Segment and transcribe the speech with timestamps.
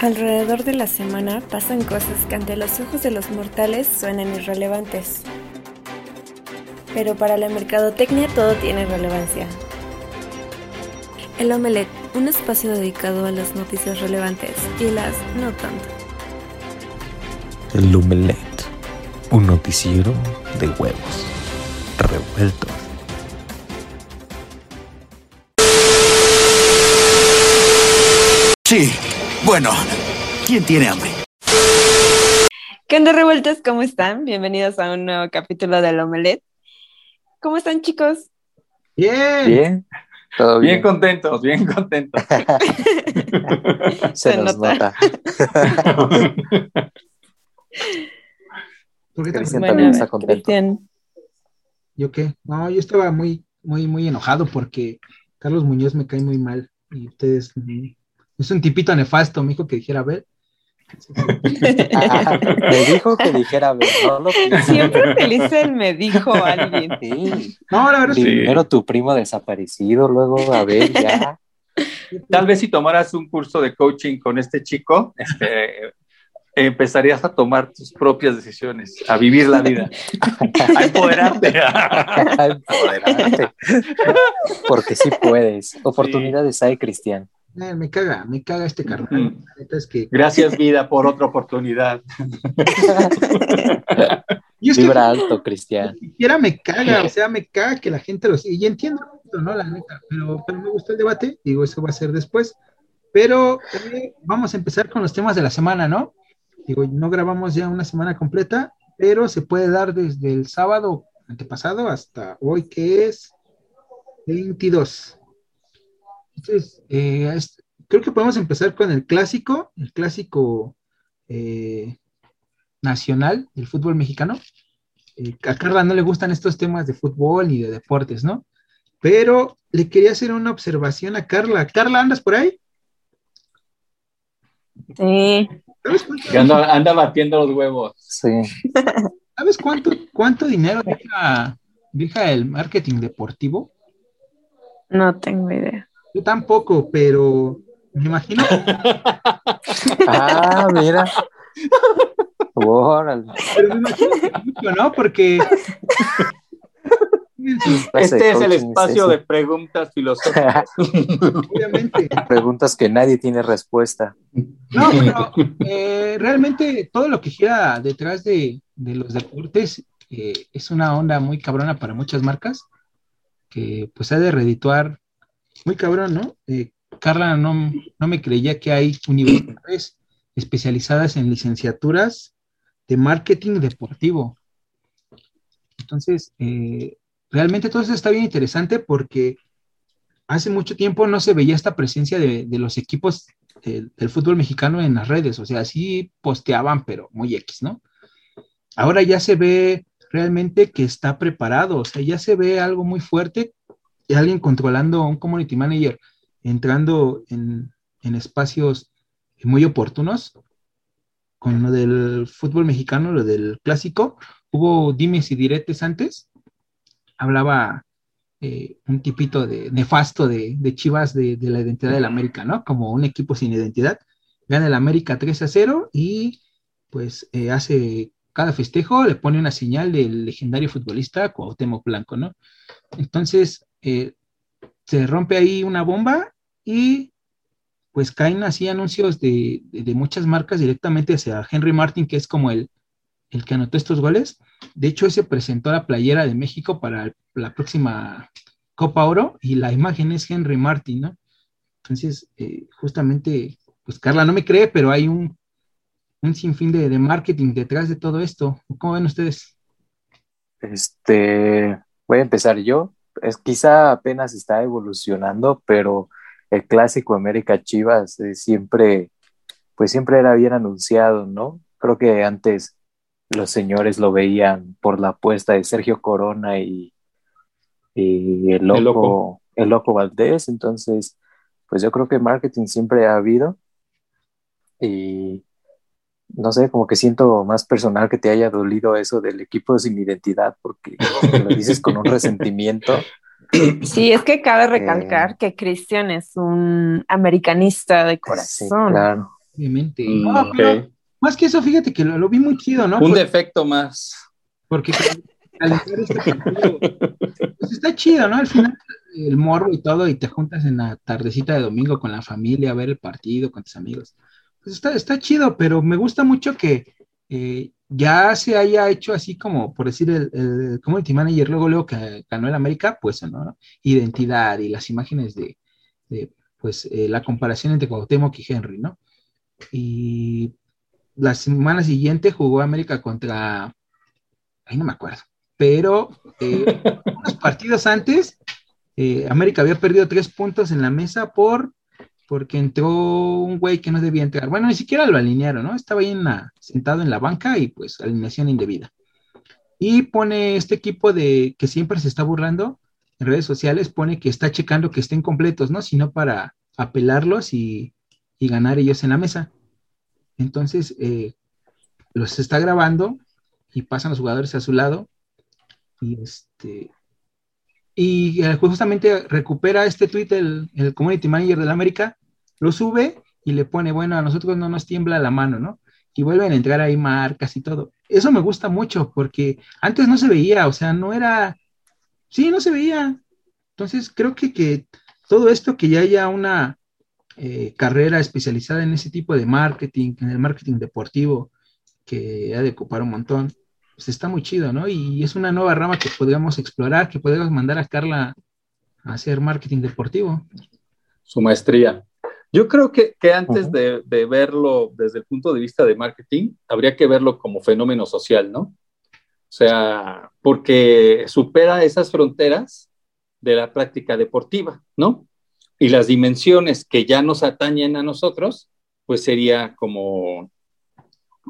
[0.00, 5.22] Alrededor de la semana pasan cosas que ante los ojos de los mortales suenan irrelevantes.
[6.94, 9.48] Pero para la mercadotecnia todo tiene relevancia.
[11.40, 15.88] El Omelette, un espacio dedicado a las noticias relevantes y las no tanto.
[17.74, 18.66] El Omelette,
[19.32, 20.14] un noticiero
[20.60, 21.26] de huevos
[21.98, 22.70] revueltos.
[28.64, 28.92] Sí,
[29.44, 29.70] bueno,
[30.46, 31.10] ¿quién tiene hambre?
[32.86, 33.58] ¿Qué onda revueltos?
[33.64, 34.24] ¿Cómo están?
[34.24, 36.42] Bienvenidos a un nuevo capítulo del Omelette.
[37.40, 38.30] ¿Cómo están chicos?
[38.96, 39.46] Bien.
[39.46, 39.86] Bien.
[40.36, 40.82] Todo Bien bien.
[40.82, 42.22] contentos, bien contentos.
[44.14, 44.74] Se, Se nos nota.
[44.74, 44.94] nota.
[49.14, 50.32] ¿Por qué Cristian Bueno, también está contento.
[50.34, 50.88] Cristian.
[51.96, 52.34] ¿Yo qué?
[52.44, 55.00] No, yo estaba muy, muy, muy enojado porque
[55.38, 57.88] Carlos Muñoz me cae muy mal y ustedes mm,
[58.38, 60.26] es un tipito nefasto, me dijo que dijera a ver.
[61.94, 62.38] Ah,
[62.70, 64.64] me dijo que dijera, "Ve, no lo pienses".
[64.64, 66.92] Siempre le dice el me dijo alguien.
[67.00, 67.58] Sí.
[67.70, 71.38] No, la verdad es que Primero tu primo desaparecido, luego a ver ya.
[72.30, 75.92] Tal vez si tomaras un curso de coaching con este chico, este,
[76.54, 79.90] empezarías a tomar tus propias decisiones, a vivir la vida,
[80.76, 81.52] a empoderarte.
[81.58, 83.50] A empoderarte.
[84.66, 85.76] Porque sí puedes.
[85.82, 87.28] Oportunidades hay, Cristian.
[87.56, 89.32] Eh, me caga, me caga este carnal.
[89.32, 89.44] Mm.
[89.44, 92.02] La neta es que Gracias vida por otra oportunidad.
[94.60, 95.96] y es que Vibra alto, Cristian.
[96.00, 98.54] ni siquiera me caga, o sea, me caga que la gente lo siga.
[98.54, 99.54] Y entiendo, ¿no?
[99.54, 102.54] La neta, pero, pero me gustó el debate, digo, eso va a ser después.
[103.12, 103.58] Pero
[103.92, 106.14] eh, vamos a empezar con los temas de la semana, ¿no?
[106.66, 111.88] Digo, no grabamos ya una semana completa, pero se puede dar desde el sábado antepasado
[111.88, 113.32] hasta hoy, que es
[114.26, 115.18] 22.
[116.38, 120.76] Entonces, eh, es- creo que podemos empezar con el clásico, el clásico
[121.30, 121.98] eh,
[122.80, 124.38] nacional del fútbol mexicano.
[125.16, 128.46] Eh, a Carla no le gustan estos temas de fútbol ni de deportes, ¿no?
[129.00, 131.66] Pero le quería hacer una observación a Carla.
[131.66, 132.58] Carla, ¿andas por ahí?
[134.96, 135.48] Sí.
[135.84, 137.92] ¿Sabes cuánto, Que anda, anda batiendo los huevos.
[137.98, 138.28] Sí.
[139.36, 141.58] ¿sabes cuánto, cuánto dinero deja,
[141.92, 143.72] deja el marketing deportivo?
[144.88, 145.87] No tengo idea.
[146.14, 147.60] Yo tampoco, pero
[147.92, 148.44] me imagino
[150.06, 151.04] Ah, mira.
[152.54, 153.32] Órale.
[153.56, 154.92] Pero me imagino que mucho, ¿no?
[154.92, 155.38] Porque.
[157.94, 159.16] Este es el espacio ese.
[159.16, 160.70] de preguntas filosóficas.
[160.76, 162.08] Obviamente.
[162.28, 164.16] Preguntas que nadie tiene respuesta.
[164.32, 165.32] No, pero
[165.64, 171.20] eh, realmente todo lo que gira detrás de, de los deportes eh, es una onda
[171.20, 172.64] muy cabrona para muchas marcas
[173.48, 174.98] que pues ha de redituar
[175.64, 176.36] muy cabrón, ¿no?
[176.46, 176.70] Eh,
[177.00, 179.96] Carla no, no me creía que hay universidades
[180.34, 182.34] especializadas en licenciaturas
[182.86, 184.38] de marketing deportivo.
[185.78, 186.96] Entonces, eh,
[187.30, 189.36] realmente todo eso está bien interesante porque
[190.26, 193.26] hace mucho tiempo no se veía esta presencia de, de los equipos
[193.62, 197.82] del, fútbol mexicano en las redes, o sea, sí posteaban, pero muy X, ¿no?
[198.76, 203.00] Ahora ya se ve realmente que está preparado, o sea, ya se ve algo muy
[203.00, 203.52] fuerte
[204.14, 205.98] alguien controlando un community manager,
[206.42, 207.70] entrando en,
[208.02, 208.90] en espacios
[209.42, 210.38] muy oportunos.
[211.38, 214.18] Con lo del fútbol mexicano, lo del clásico,
[214.50, 216.28] hubo dimes y diretes antes.
[217.16, 217.84] Hablaba
[218.40, 222.64] eh, un tipito de nefasto de, de Chivas de, de la identidad del América, ¿no?
[222.64, 223.98] Como un equipo sin identidad.
[224.48, 226.40] Gana el América 3 a 0 y
[226.90, 232.32] pues eh, hace cada festejo, le pone una señal del legendario futbolista Cuauhtémoc Blanco, ¿no?
[232.96, 234.14] Entonces, eh,
[234.86, 236.32] se rompe ahí una bomba
[236.64, 237.12] y
[237.92, 242.50] pues caen así anuncios de, de- muchas marcas directamente hacia Henry Martin, que es como
[242.50, 242.70] el,
[243.30, 244.38] el que anotó estos goles.
[244.74, 248.30] De hecho, ese presentó la playera de México para la próxima
[248.74, 251.16] Copa Oro y la imagen es Henry Martin, ¿no?
[251.84, 255.36] Entonces, eh, justamente, pues Carla no me cree, pero hay un,
[256.22, 258.60] un sinfín de, de marketing detrás de todo esto.
[258.78, 259.56] ¿Cómo ven ustedes?
[260.60, 262.94] Este, voy a empezar yo.
[263.22, 266.08] Es quizá apenas está evolucionando, pero
[266.50, 269.10] el clásico América Chivas eh, siempre,
[269.76, 271.60] pues siempre era bien anunciado, ¿no?
[271.78, 272.76] Creo que antes
[273.30, 276.92] los señores lo veían por la apuesta de Sergio Corona y,
[277.94, 279.42] y el loco, El Loco.
[279.56, 280.48] el loco Valdés.
[280.48, 281.18] Entonces,
[281.68, 283.58] pues yo creo que marketing siempre ha habido.
[284.80, 285.44] Y
[286.34, 289.98] no sé, como que siento más personal que te haya dolido eso del equipo sin
[289.98, 290.96] identidad, porque
[291.42, 292.94] lo dices con un resentimiento.
[293.82, 294.66] Sí, es que cabe Eh.
[294.68, 298.92] recalcar que Cristian es un americanista de Sí, corazón.
[298.92, 299.30] claro.
[299.56, 300.04] Obviamente.
[300.06, 300.54] Mm, No, ok.
[300.56, 300.88] pero
[301.20, 302.98] más que eso, fíjate que lo, lo vi muy chido, ¿no?
[302.98, 304.14] Un defecto más.
[304.68, 304.92] Porque
[305.60, 306.78] al este partido,
[307.58, 308.36] pues está chido, ¿no?
[308.36, 308.76] Al final
[309.16, 312.70] el morro y todo, y te juntas en la tardecita de domingo con la familia
[312.70, 314.14] a ver el partido, con tus amigos.
[314.62, 316.94] Pues está, está chido, pero me gusta mucho que
[317.28, 321.86] eh, ya se haya hecho así como, por decir, el, el community manager, luego, luego
[321.86, 323.56] que ganó el América, pues, ¿no?
[323.82, 325.58] Identidad y las imágenes de,
[326.08, 328.98] de, pues, eh, la comparación entre Cuauhtémoc y Henry, ¿no?
[329.72, 330.54] Y
[331.16, 333.72] la semana siguiente jugó América contra
[334.68, 335.22] ahí no me acuerdo,
[335.56, 336.10] pero
[336.40, 336.80] eh,
[337.16, 338.38] unos partidos antes,
[338.96, 341.72] eh, América había perdido tres puntos en la mesa por
[342.28, 344.50] porque entró un güey que no debía entrar.
[344.50, 345.74] Bueno, ni siquiera lo alinearon, ¿no?
[345.74, 348.92] Estaba ahí en la- sentado en la banca y pues alineación indebida.
[349.78, 352.78] Y pone este equipo de que siempre se está burlando
[353.18, 355.80] en redes sociales, pone que está checando que estén completos, ¿no?
[355.80, 357.94] Sino para apelarlos y,
[358.38, 359.50] y ganar ellos en la mesa.
[360.36, 361.32] Entonces, eh,
[362.12, 363.18] los está grabando
[363.72, 365.08] y pasan los jugadores a su lado
[366.00, 366.90] y este
[367.94, 372.16] y eh, justamente recupera este tweet el, el community manager del América,
[372.60, 375.80] lo sube y le pone, bueno, a nosotros no nos tiembla la mano, ¿no?
[376.14, 377.92] Y vuelven a entrar ahí marcas y todo.
[378.08, 381.56] Eso me gusta mucho porque antes no se veía, o sea, no era,
[382.28, 383.20] sí, no se veía.
[383.70, 384.86] Entonces creo que, que
[385.28, 386.78] todo esto que ya haya una
[387.36, 391.52] eh, carrera especializada en ese tipo de marketing, en el marketing deportivo,
[392.04, 393.52] que ha de ocupar un montón,
[393.94, 394.88] pues está muy chido, ¿no?
[394.88, 398.34] Y es una nueva rama que podríamos explorar, que podríamos mandar a Carla
[399.04, 400.46] a hacer marketing deportivo.
[401.22, 402.04] su maestría.
[402.52, 406.54] Yo creo que, que antes de, de verlo desde el punto de vista de marketing,
[406.66, 408.60] habría que verlo como fenómeno social, ¿no?
[408.60, 412.90] O sea, porque supera esas fronteras
[413.40, 415.26] de la práctica deportiva, ¿no?
[415.78, 418.70] Y las dimensiones que ya nos atañen a nosotros,
[419.06, 420.50] pues sería como,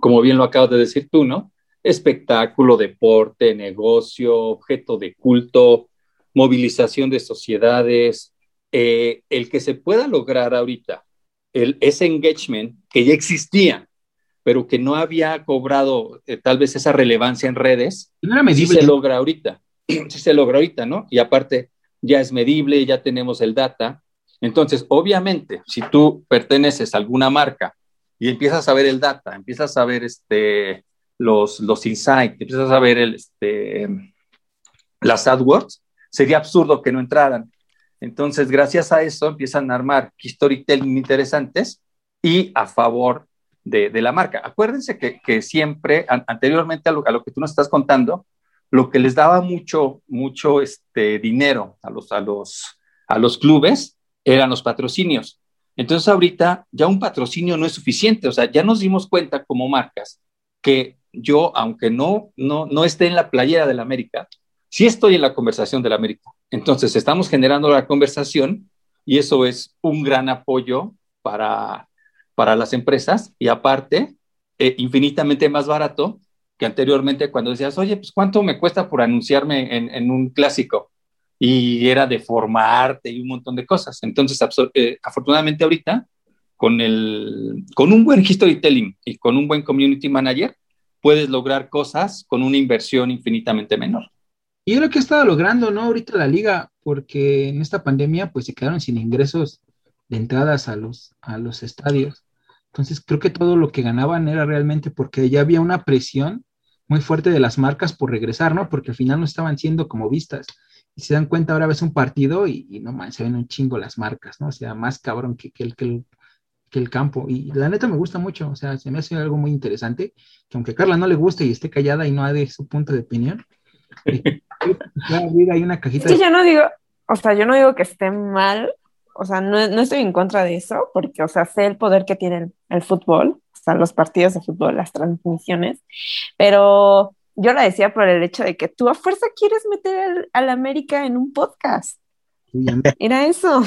[0.01, 1.51] como bien lo acabas de decir tú, ¿no?
[1.83, 5.89] Espectáculo, deporte, negocio, objeto de culto,
[6.35, 8.33] movilización de sociedades,
[8.73, 11.05] eh, el que se pueda lograr ahorita,
[11.53, 13.89] el, ese engagement que ya existía,
[14.43, 18.47] pero que no había cobrado eh, tal vez esa relevancia en redes, No era sí
[18.47, 18.81] medible.
[18.81, 21.07] se logra ahorita, sí se logra ahorita, ¿no?
[21.11, 21.71] Y aparte,
[22.01, 24.03] ya es medible, ya tenemos el data.
[24.41, 27.75] Entonces, obviamente, si tú perteneces a alguna marca
[28.19, 30.85] y empiezas a ver el data, empiezas a ver este,
[31.19, 33.89] los, los insights, empiezas a ver el, este,
[35.01, 37.51] las AdWords, sería absurdo que no entraran.
[38.01, 41.83] Entonces, gracias a eso empiezan a armar storytelling interesantes
[42.23, 43.27] y a favor
[43.65, 44.41] de, la marca.
[44.43, 48.27] Acuérdense que, siempre, an anteriormente a lo, que tú nos estás contando,
[48.71, 55.41] lo que les daba mucho, mucho este, dinero a los clubes eran los patrocinios.
[55.77, 58.29] Entonces, ahorita ya un patrocinio no es suficiente.
[58.29, 60.21] O sea, ya nos dimos cuenta como marcas
[60.61, 64.29] que yo, aunque no, no, no esté en la playera del América,
[64.69, 66.31] sí estoy en la conversación del América.
[66.51, 68.71] Entonces, estamos generando la conversación
[69.05, 71.89] y eso es un gran apoyo para,
[72.35, 74.15] para las empresas y aparte,
[74.59, 76.21] eh, infinitamente más barato
[76.57, 80.91] que anteriormente cuando decías, oye, pues cuánto me cuesta por anunciarme en, en un clásico
[81.39, 83.99] y era de formarte y un montón de cosas.
[84.03, 84.39] Entonces,
[84.75, 86.07] eh, afortunadamente ahorita,
[86.57, 90.57] con, el, con un buen storytelling y con un buen community manager,
[91.01, 94.11] puedes lograr cosas con una inversión infinitamente menor.
[94.69, 95.85] Y es lo que ha estado logrando, ¿no?
[95.85, 99.63] Ahorita la liga, porque en esta pandemia, pues se quedaron sin ingresos
[100.11, 102.27] de entradas a los, a los estadios.
[102.67, 106.45] Entonces, creo que todo lo que ganaban era realmente porque ya había una presión
[106.87, 108.69] muy fuerte de las marcas por regresar, ¿no?
[108.69, 110.47] Porque al final no estaban siendo como vistas.
[110.95, 113.79] Y se dan cuenta, ahora ves un partido y, no man, se ven un chingo
[113.79, 114.49] las marcas, ¿no?
[114.49, 116.05] O sea, más cabrón que, que, el, que, el,
[116.69, 117.25] que el campo.
[117.27, 120.13] Y la neta me gusta mucho, o sea, se me hace algo muy interesante,
[120.47, 122.99] que aunque Carla no le guste y esté callada y no de su punto de
[122.99, 123.43] opinión,
[125.51, 126.07] hay una cajita.
[126.07, 126.63] Es que yo no digo,
[127.07, 128.73] o sea, yo no digo que esté mal,
[129.15, 132.05] o sea, no, no estoy en contra de eso, porque, o sea, sé el poder
[132.05, 135.81] que tiene el, el fútbol, o sea, los partidos de fútbol, las transmisiones,
[136.37, 140.29] pero yo la decía por el hecho de que tú a fuerza quieres meter al,
[140.33, 142.01] al América en un podcast.
[142.99, 143.63] Era eso.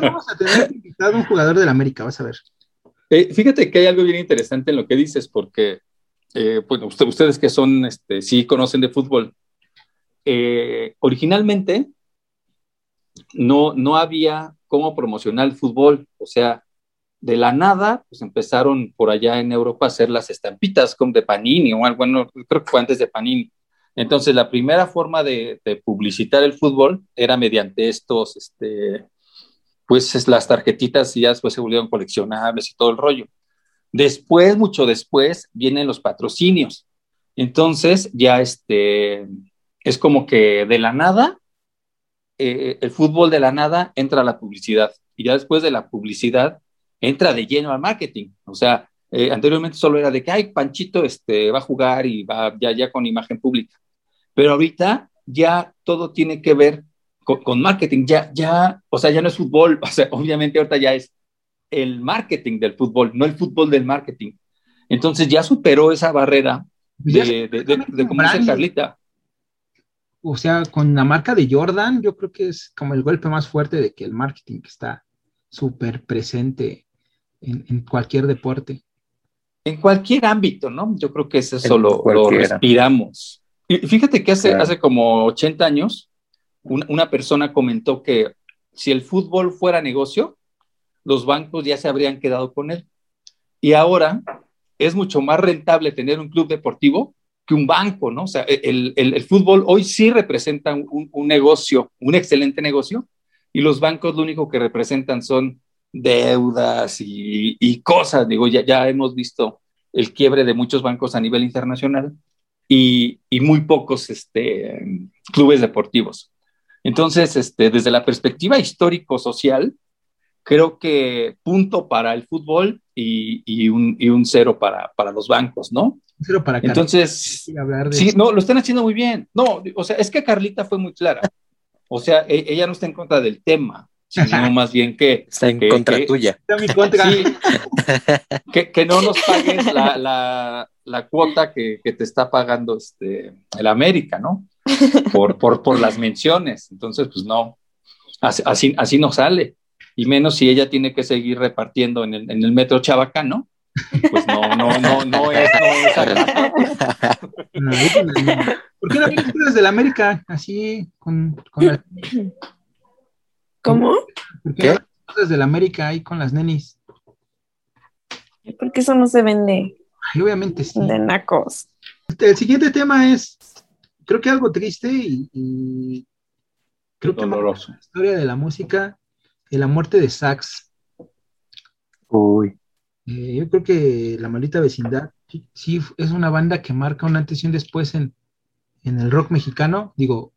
[0.00, 2.36] Vamos a tener invitado un jugador del América, vas a ver.
[3.10, 5.80] Eh, fíjate que hay algo bien interesante en lo que dices, porque
[6.34, 9.34] eh, bueno, usted, ustedes que son, este, sí conocen de fútbol,
[10.24, 11.88] eh, originalmente
[13.34, 16.64] no, no había cómo promocionar el fútbol, o sea,
[17.20, 21.22] de la nada, pues empezaron por allá en Europa a hacer las estampitas como de
[21.22, 23.50] Panini o algo, bueno, creo que fue antes de Panini.
[23.94, 29.06] Entonces, la primera forma de, publicitar el fútbol era mediante estos, este,
[29.86, 33.26] pues las tarjetitas ya después se volvieron coleccionables y todo el rollo.
[33.92, 36.86] Después, mucho después, vienen los patrocinios.
[37.36, 39.28] Entonces, ya este,
[39.84, 41.38] es como que de la nada,
[42.38, 44.92] eh, el fútbol de la nada entra a la publicidad.
[45.16, 46.60] Y ya después de la publicidad,
[47.00, 48.30] entra de lleno al marketing.
[48.44, 52.22] O sea, eh, anteriormente solo era de que, ay, Panchito este, va a jugar y
[52.24, 53.78] va ya, ya con imagen pública.
[54.34, 56.84] Pero ahorita ya todo tiene que ver
[57.24, 58.06] con, marketing.
[58.06, 59.78] Ya, ya, o sea, ya no es fútbol.
[59.82, 61.12] O sea, obviamente ahorita ya es
[61.70, 64.32] el marketing del fútbol, no el fútbol del marketing.
[64.88, 66.64] Entonces ya superó esa barrera
[66.98, 68.98] de, de, de, como dice Carlita.
[70.22, 73.48] O sea, con la marca de Jordan, yo creo que es como el golpe más
[73.48, 75.04] fuerte de que el marketing está
[75.48, 76.86] súper presente
[77.40, 78.82] en, cualquier deporte.
[79.64, 80.94] En cualquier ámbito, ¿no?
[80.96, 83.42] Yo creo que eso lo, lo, respiramos.
[83.66, 86.10] Y fíjate que hace, hace como 80 años,
[86.62, 88.32] una persona comentó que
[88.72, 90.38] si el fútbol fuera negocio,
[91.04, 92.86] los bancos ya se habrían quedado con él.
[93.60, 94.22] Y ahora
[94.78, 97.14] es mucho más rentable tener un club deportivo
[97.46, 98.24] que un banco, ¿no?
[98.24, 103.06] O sea, el, el, fútbol hoy sí representa un, un, negocio, un excelente negocio,
[103.52, 105.60] y los bancos lo único que representan son
[105.92, 108.28] deudas y, y cosas.
[108.28, 109.60] Digo, ya, ya hemos visto
[109.92, 112.12] el quiebre de muchos bancos a nivel internacional
[112.68, 116.32] y, y muy pocos este, clubes deportivos.
[116.84, 119.74] Entonces, este, desde la perspectiva histórico-social,
[120.42, 125.28] creo que punto para el fútbol y, y, un, y un, cero para, para, los
[125.28, 125.98] bancos, ¿no?
[126.20, 127.44] Cero para Entonces,
[127.90, 129.28] sí, no, lo están haciendo muy bien.
[129.34, 131.20] No, o sea, es que Carlita fue muy clara.
[131.88, 135.26] O sea, e, ella no está en contra del tema, sino más bien que...
[135.28, 136.30] Está en contra tuya.
[136.30, 137.10] Está en mi contra.
[137.10, 137.24] Sí,
[138.52, 143.32] que, que, no nos pagues la, la, la cuota que, que, te está pagando este,
[143.58, 144.44] el América, ¿no?
[145.12, 146.70] Por, por, por las menciones.
[146.70, 147.58] Entonces, pues no,
[148.20, 149.56] así, así no sale
[149.96, 153.48] y menos si ella tiene que seguir repartiendo en el, en el metro Chabacán, ¿no?
[154.10, 155.50] Pues no, no, no, no es,
[157.54, 157.90] no es
[158.80, 161.84] ¿Por qué no vienes desde la América así con, con la...
[163.62, 163.94] ¿Cómo?
[164.42, 165.20] ¿Por qué, ¿Qué?
[165.20, 166.78] desde la América ahí con las nenis?
[168.58, 169.76] Porque eso no se vende.
[170.12, 170.80] Ay, obviamente sí.
[170.80, 171.68] De nacos.
[172.08, 173.38] Este, el siguiente tema es,
[174.04, 176.06] creo que algo triste y, y
[176.98, 178.98] creo que la historia de la música
[179.58, 180.70] la muerte de Sax.
[182.08, 182.58] Uy.
[183.06, 185.10] Eh, yo creo que La Maldita Vecindad
[185.54, 188.14] sí, es una banda que marca una antes y un después en,
[188.82, 189.94] el rock mexicano.
[189.96, 190.32] Digo,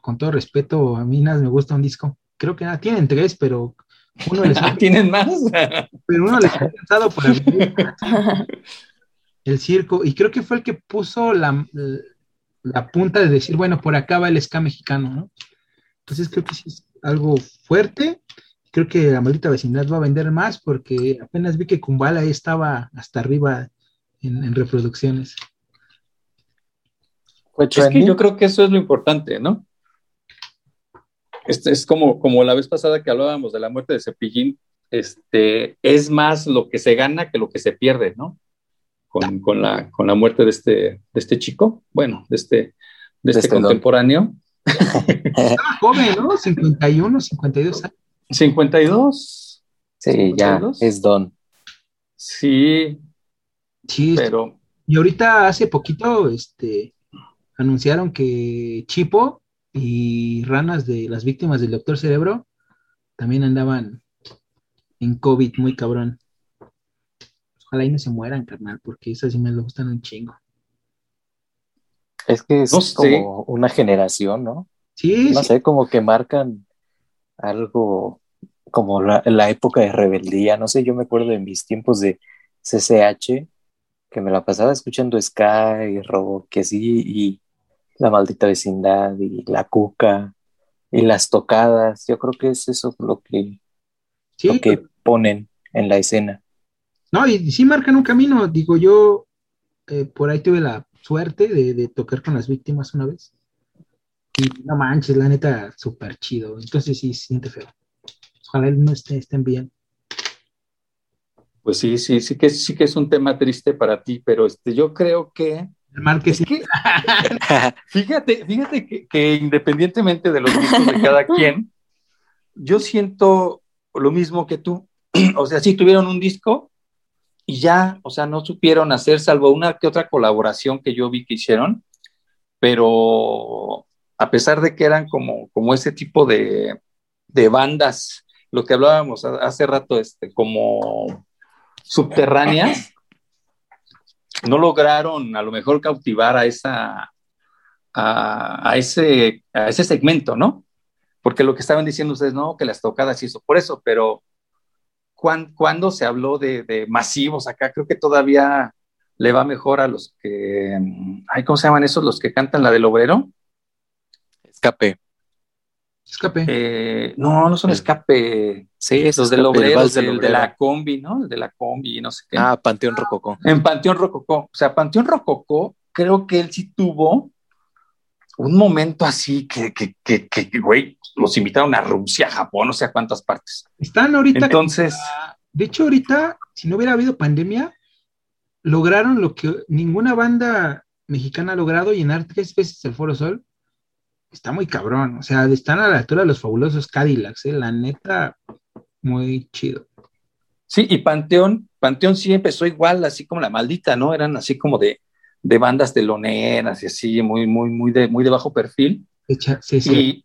[0.00, 2.18] con todo respeto, a mí nada me gusta un disco.
[2.36, 3.74] Creo que nada, tienen tres, pero
[4.30, 5.28] uno les ha, ¿Tienen más?
[6.06, 7.76] pero uno les ha pensado por el,
[9.44, 10.04] el circo.
[10.04, 11.66] Y creo que fue el que puso la,
[12.62, 15.30] la punta de decir, bueno, por acá va el ska mexicano, ¿no?
[16.00, 18.20] Entonces creo que sí es algo fuerte.
[18.70, 22.90] Creo que la maldita vecindad va a vender más porque apenas vi que Kumbala estaba
[22.94, 23.68] hasta arriba
[24.20, 25.36] en, reproducciones.
[27.58, 29.66] Es que yo creo que eso es lo importante, ¿no?
[31.46, 34.58] Este es como, como la vez pasada que hablábamos de la muerte de Cepillín,
[34.90, 38.38] este, es más lo que se gana que lo que se pierde, ¿no?
[39.08, 42.56] Con, con, la, con la muerte de este, de este chico, bueno, de este,
[43.22, 44.34] de este, este contemporáneo.
[44.68, 46.36] Estaba joven, ¿no?
[46.36, 47.96] 51, 52 años.
[48.30, 49.64] 52.
[49.98, 51.32] Sí, ya es don.
[52.16, 53.00] Sí.
[53.86, 54.58] Sí, pero.
[54.86, 56.94] Y ahorita hace poquito, este,
[57.56, 62.46] anunciaron que Chipo y ranas de las víctimas del Doctor Cerebro
[63.16, 64.02] también andaban
[65.00, 66.18] en COVID muy cabrón.
[67.66, 70.34] Ojalá y no se mueran, carnal, porque esas sí me gustan un chingo.
[72.28, 74.68] Es que es como una generación, ¿no?
[74.94, 75.30] Sí.
[75.32, 76.66] No sé, como que marcan
[77.38, 78.20] algo
[78.70, 80.56] como la, época de rebeldía.
[80.56, 82.20] No sé, yo me acuerdo de mis tiempos de
[82.62, 83.48] CCH,
[84.10, 87.40] que me la pasaba escuchando Sky, Robo, que sí, y
[87.96, 90.34] La Maldita Vecindad, y La Cuca,
[90.90, 92.06] y las tocadas.
[92.06, 93.60] Yo creo que es eso lo que,
[94.42, 96.42] lo que ponen en la escena.
[97.10, 98.46] No, y, sí marcan un camino.
[98.48, 99.26] Digo, yo
[99.86, 103.32] eh, por ahí tuve la suerte de, tocar con las víctimas una vez.
[104.36, 106.58] Y no manches, la neta, súper chido.
[106.60, 107.66] Entonces sí, siente feo.
[108.46, 109.72] Ojalá no esté, estén bien.
[111.62, 114.74] Pues sí, sí, sí que, sí que es un tema triste para ti, pero este,
[114.74, 115.66] yo creo que...
[115.90, 116.34] El que,
[117.86, 121.72] fíjate, fíjate que, que, independientemente de los gustos de cada quien,
[122.54, 123.62] yo siento
[123.94, 124.86] lo mismo que tú.
[125.36, 126.70] o sea, sí tuvieron un disco,
[127.50, 131.24] y ya, o sea, no supieron hacer, salvo una que otra colaboración que yo vi
[131.24, 131.82] que hicieron,
[132.60, 133.86] pero
[134.18, 136.78] a pesar de que eran como, como ese tipo de,
[137.26, 141.24] de bandas lo que hablábamos hace rato, este, como
[141.82, 142.92] subterráneas,
[144.46, 147.10] no lograron a lo mejor cautivar a esa
[147.94, 150.64] a, ese, a ese segmento, ¿no?
[151.22, 154.22] Porque lo que estaban diciendo ustedes, no, que las tocadas y por eso, pero
[155.18, 157.72] cuando se habló de, masivos acá?
[157.72, 158.72] Creo que todavía
[159.16, 160.78] le va mejor a los que,
[161.28, 162.04] ay, ¿cómo se llaman esos?
[162.04, 163.28] Los que cantan la del obrero.
[164.44, 164.98] Escape.
[166.04, 166.44] Escape.
[166.48, 168.68] Eh, no, no son escape.
[168.78, 171.22] Sí, esos del obrero, el de la combi, ¿no?
[171.22, 172.38] El de la combi, no sé qué.
[172.38, 173.38] Ah, Panteón Rococó.
[173.44, 174.36] En Panteón Rococó.
[174.36, 177.30] O sea, Panteón Rococó, creo que él sí tuvo
[178.38, 182.84] un momento así que, que, que, que, güey, los invitaron a Rusia, Japón, no sé
[182.84, 183.64] a cuántas partes.
[183.78, 184.46] Están ahorita.
[184.46, 184.96] Entonces.
[185.52, 187.74] De hecho, ahorita, si no hubiera habido pandemia,
[188.62, 193.42] lograron lo que ninguna banda mexicana ha logrado, llenar tres veces el Foro Sol.
[194.30, 195.18] Está muy cabrón.
[195.18, 197.52] O sea, están a la altura de los fabulosos Cadillacs, ¿eh?
[197.52, 198.36] la neta,
[199.02, 199.88] muy chido.
[200.66, 204.14] Sí, y Panteón, Panteón sí empezó igual, así como la maldita, ¿no?
[204.14, 205.00] Eran así como de
[205.42, 209.06] de bandas teloneras y así, muy, muy, muy de, muy de bajo perfil.
[209.60, 210.24] Sí, sí.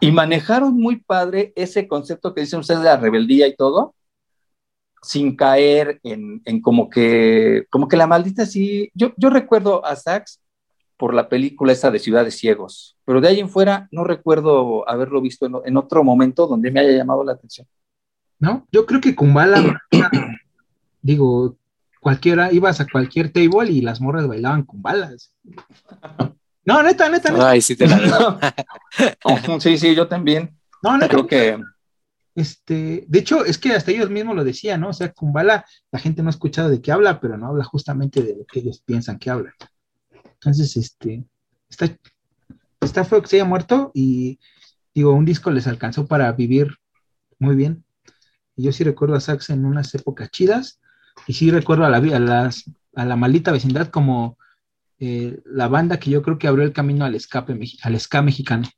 [0.00, 3.94] Y, manejaron muy padre ese concepto que dicen ustedes de la rebeldía y todo,
[5.02, 8.90] sin caer en, en como que, como que la maldita sí.
[8.94, 10.40] Yo, yo recuerdo a Sax
[10.96, 15.20] por la película esa de Ciudades Ciegos, pero de ahí en fuera no recuerdo haberlo
[15.20, 17.66] visto en, en otro momento donde me haya llamado la atención.
[18.38, 19.80] No, yo creo que Kumbala,
[21.02, 21.56] digo,
[22.04, 25.34] cualquiera, ibas a cualquier table y las morras bailaban con balas.
[26.66, 27.50] No, neta, neta, neta.
[27.50, 28.38] Ay, sí te la
[29.58, 30.54] sí, sí, yo también.
[30.82, 31.08] No, neta.
[31.08, 31.58] Creo que.
[32.34, 34.90] Este, de hecho, es que hasta ellos mismos lo decían, ¿no?
[34.90, 38.22] O sea, Kumbala, la gente no ha escuchado de qué habla, pero no habla justamente
[38.22, 39.54] de lo que ellos piensan que habla.
[40.34, 41.24] Entonces, este,
[41.70, 41.96] está,
[42.80, 44.40] está feo que se haya muerto y,
[44.94, 46.76] digo, un disco les alcanzó para vivir
[47.38, 47.82] muy bien.
[48.56, 50.80] Y yo sí recuerdo a Sax en unas épocas chidas
[51.26, 54.38] y sí recuerdo a la, a las, a la maldita vecindad como
[54.98, 58.68] eh, la banda que yo creo que abrió el camino al escape al ska mexicano.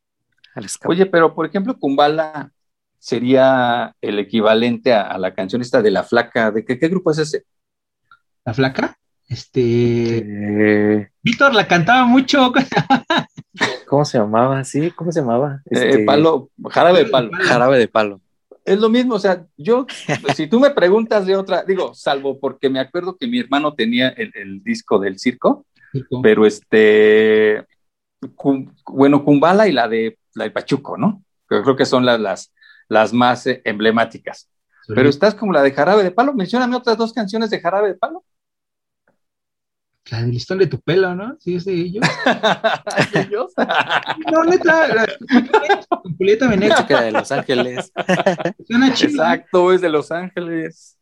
[0.87, 2.50] Oye, pero por ejemplo, Kumbala
[2.98, 6.50] sería el equivalente a, la canción esta de La Flaca.
[6.50, 7.44] ¿De qué, grupo es ese?
[8.44, 8.96] ¿La Flaca?
[9.28, 10.18] Este.
[10.18, 12.52] Eh, Víctor la cantaba mucho.
[13.87, 14.64] ¿Cómo se llamaba?
[14.64, 15.62] Sí, ¿cómo se llamaba?
[15.66, 16.04] Eh, este...
[16.04, 17.30] palo, jarabe de palo.
[17.32, 18.20] Jarabe de palo
[18.66, 19.87] es lo mismo, o sea, yo,
[20.35, 24.09] si tú me preguntas de otra, digo, salvo porque me acuerdo que mi hermano tenía
[24.09, 25.64] el, disco del circo,
[26.22, 27.64] pero este,
[28.87, 31.22] bueno, Kumbala y la de, la de Pachuco, ¿no?
[31.46, 32.52] Creo que son las, las,
[32.88, 34.50] las más eh, emblemáticas.
[34.88, 37.94] Pero estás como la de Jarabe de Palo, mencióname otras dos canciones de Jarabe de
[37.94, 38.24] Palo.
[40.11, 41.37] La del listón de tu pelo, ¿no?
[41.40, 42.07] Sí, es de ellos.
[43.14, 43.53] ellos?
[44.33, 45.07] no, neta,
[46.16, 46.81] Julieta Venegas.
[46.81, 47.92] Chica de Los Ángeles.
[48.69, 50.97] Exacto, es de Los Ángeles.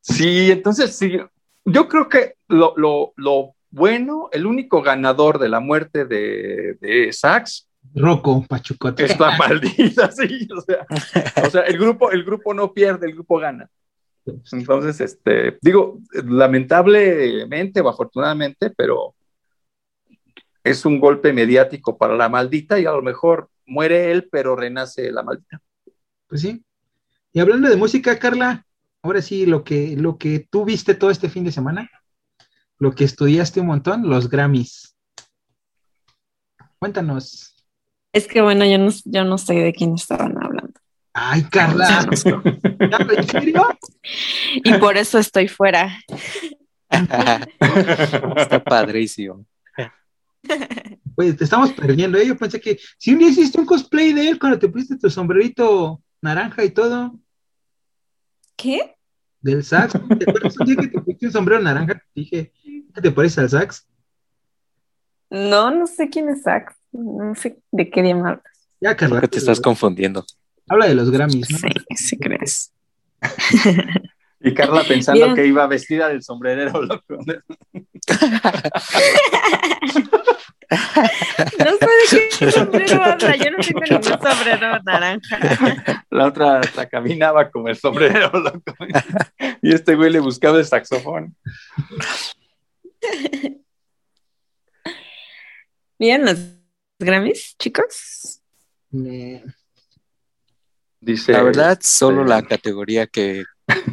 [0.00, 1.16] Sí, entonces sí,
[1.64, 7.12] yo creo que lo, lo, lo bueno, el único ganador de la muerte de, de
[7.12, 9.04] Sax Rocco Pachucote.
[9.04, 10.48] Es la maldita, sí.
[10.56, 10.86] O sea,
[11.44, 13.68] o sea, el, grupo, el grupo no pierde, el grupo gana.
[14.52, 19.14] Entonces, este, digo, lamentablemente o afortunadamente, pero
[20.64, 25.10] es un golpe mediático para la maldita y a lo mejor muere él, pero renace
[25.10, 25.60] la maldita.
[26.28, 26.64] Pues sí.
[27.32, 28.64] Y hablando de música, Carla,
[29.02, 31.90] ahora sí, lo que, lo que tú viste todo este fin de semana,
[32.78, 34.96] lo que estudiaste un montón, los Grammys.
[36.78, 37.56] Cuéntanos.
[38.12, 40.61] Es que bueno, yo no, yo no sé de quién estaban hablando.
[41.14, 42.08] Ay, Carla.
[42.10, 43.66] ¿En serio?
[44.54, 45.98] Y por eso estoy fuera.
[48.36, 49.46] Está padrísimo.
[51.14, 52.26] Pues te estamos perdiendo, ¿eh?
[52.26, 55.10] Yo pensé que si un día hiciste un cosplay de él cuando te pusiste tu
[55.10, 57.18] sombrerito naranja y todo.
[58.56, 58.96] ¿Qué?
[59.40, 59.92] Del sax.
[59.92, 61.94] ¿Te acuerdas un día que te pusiste un sombrero naranja?
[61.94, 62.52] Te dije,
[62.94, 63.86] ¿qué te parece al sax?
[65.30, 66.74] No, no sé quién es sax.
[66.92, 68.68] No sé de qué día me hablas.
[68.80, 69.18] Ya, Carla.
[69.18, 70.24] Creo que te estás confundiendo.
[70.68, 71.58] Habla de los Grammys, ¿no?
[71.58, 72.72] Sí, sí crees.
[74.44, 77.02] Y Carla pensando que iba vestida del sombrerero loco.
[77.08, 77.24] no
[81.78, 86.04] sé de qué sombrero habla, yo no tengo ningún sombrero naranja.
[86.10, 88.74] La otra la caminaba como el sombrero loco.
[89.60, 91.36] Y este güey le buscaba el saxofón.
[95.98, 96.38] Bien, los
[96.98, 98.42] Grammys, chicos.
[101.02, 103.42] Dice, la verdad, solo la categoría que,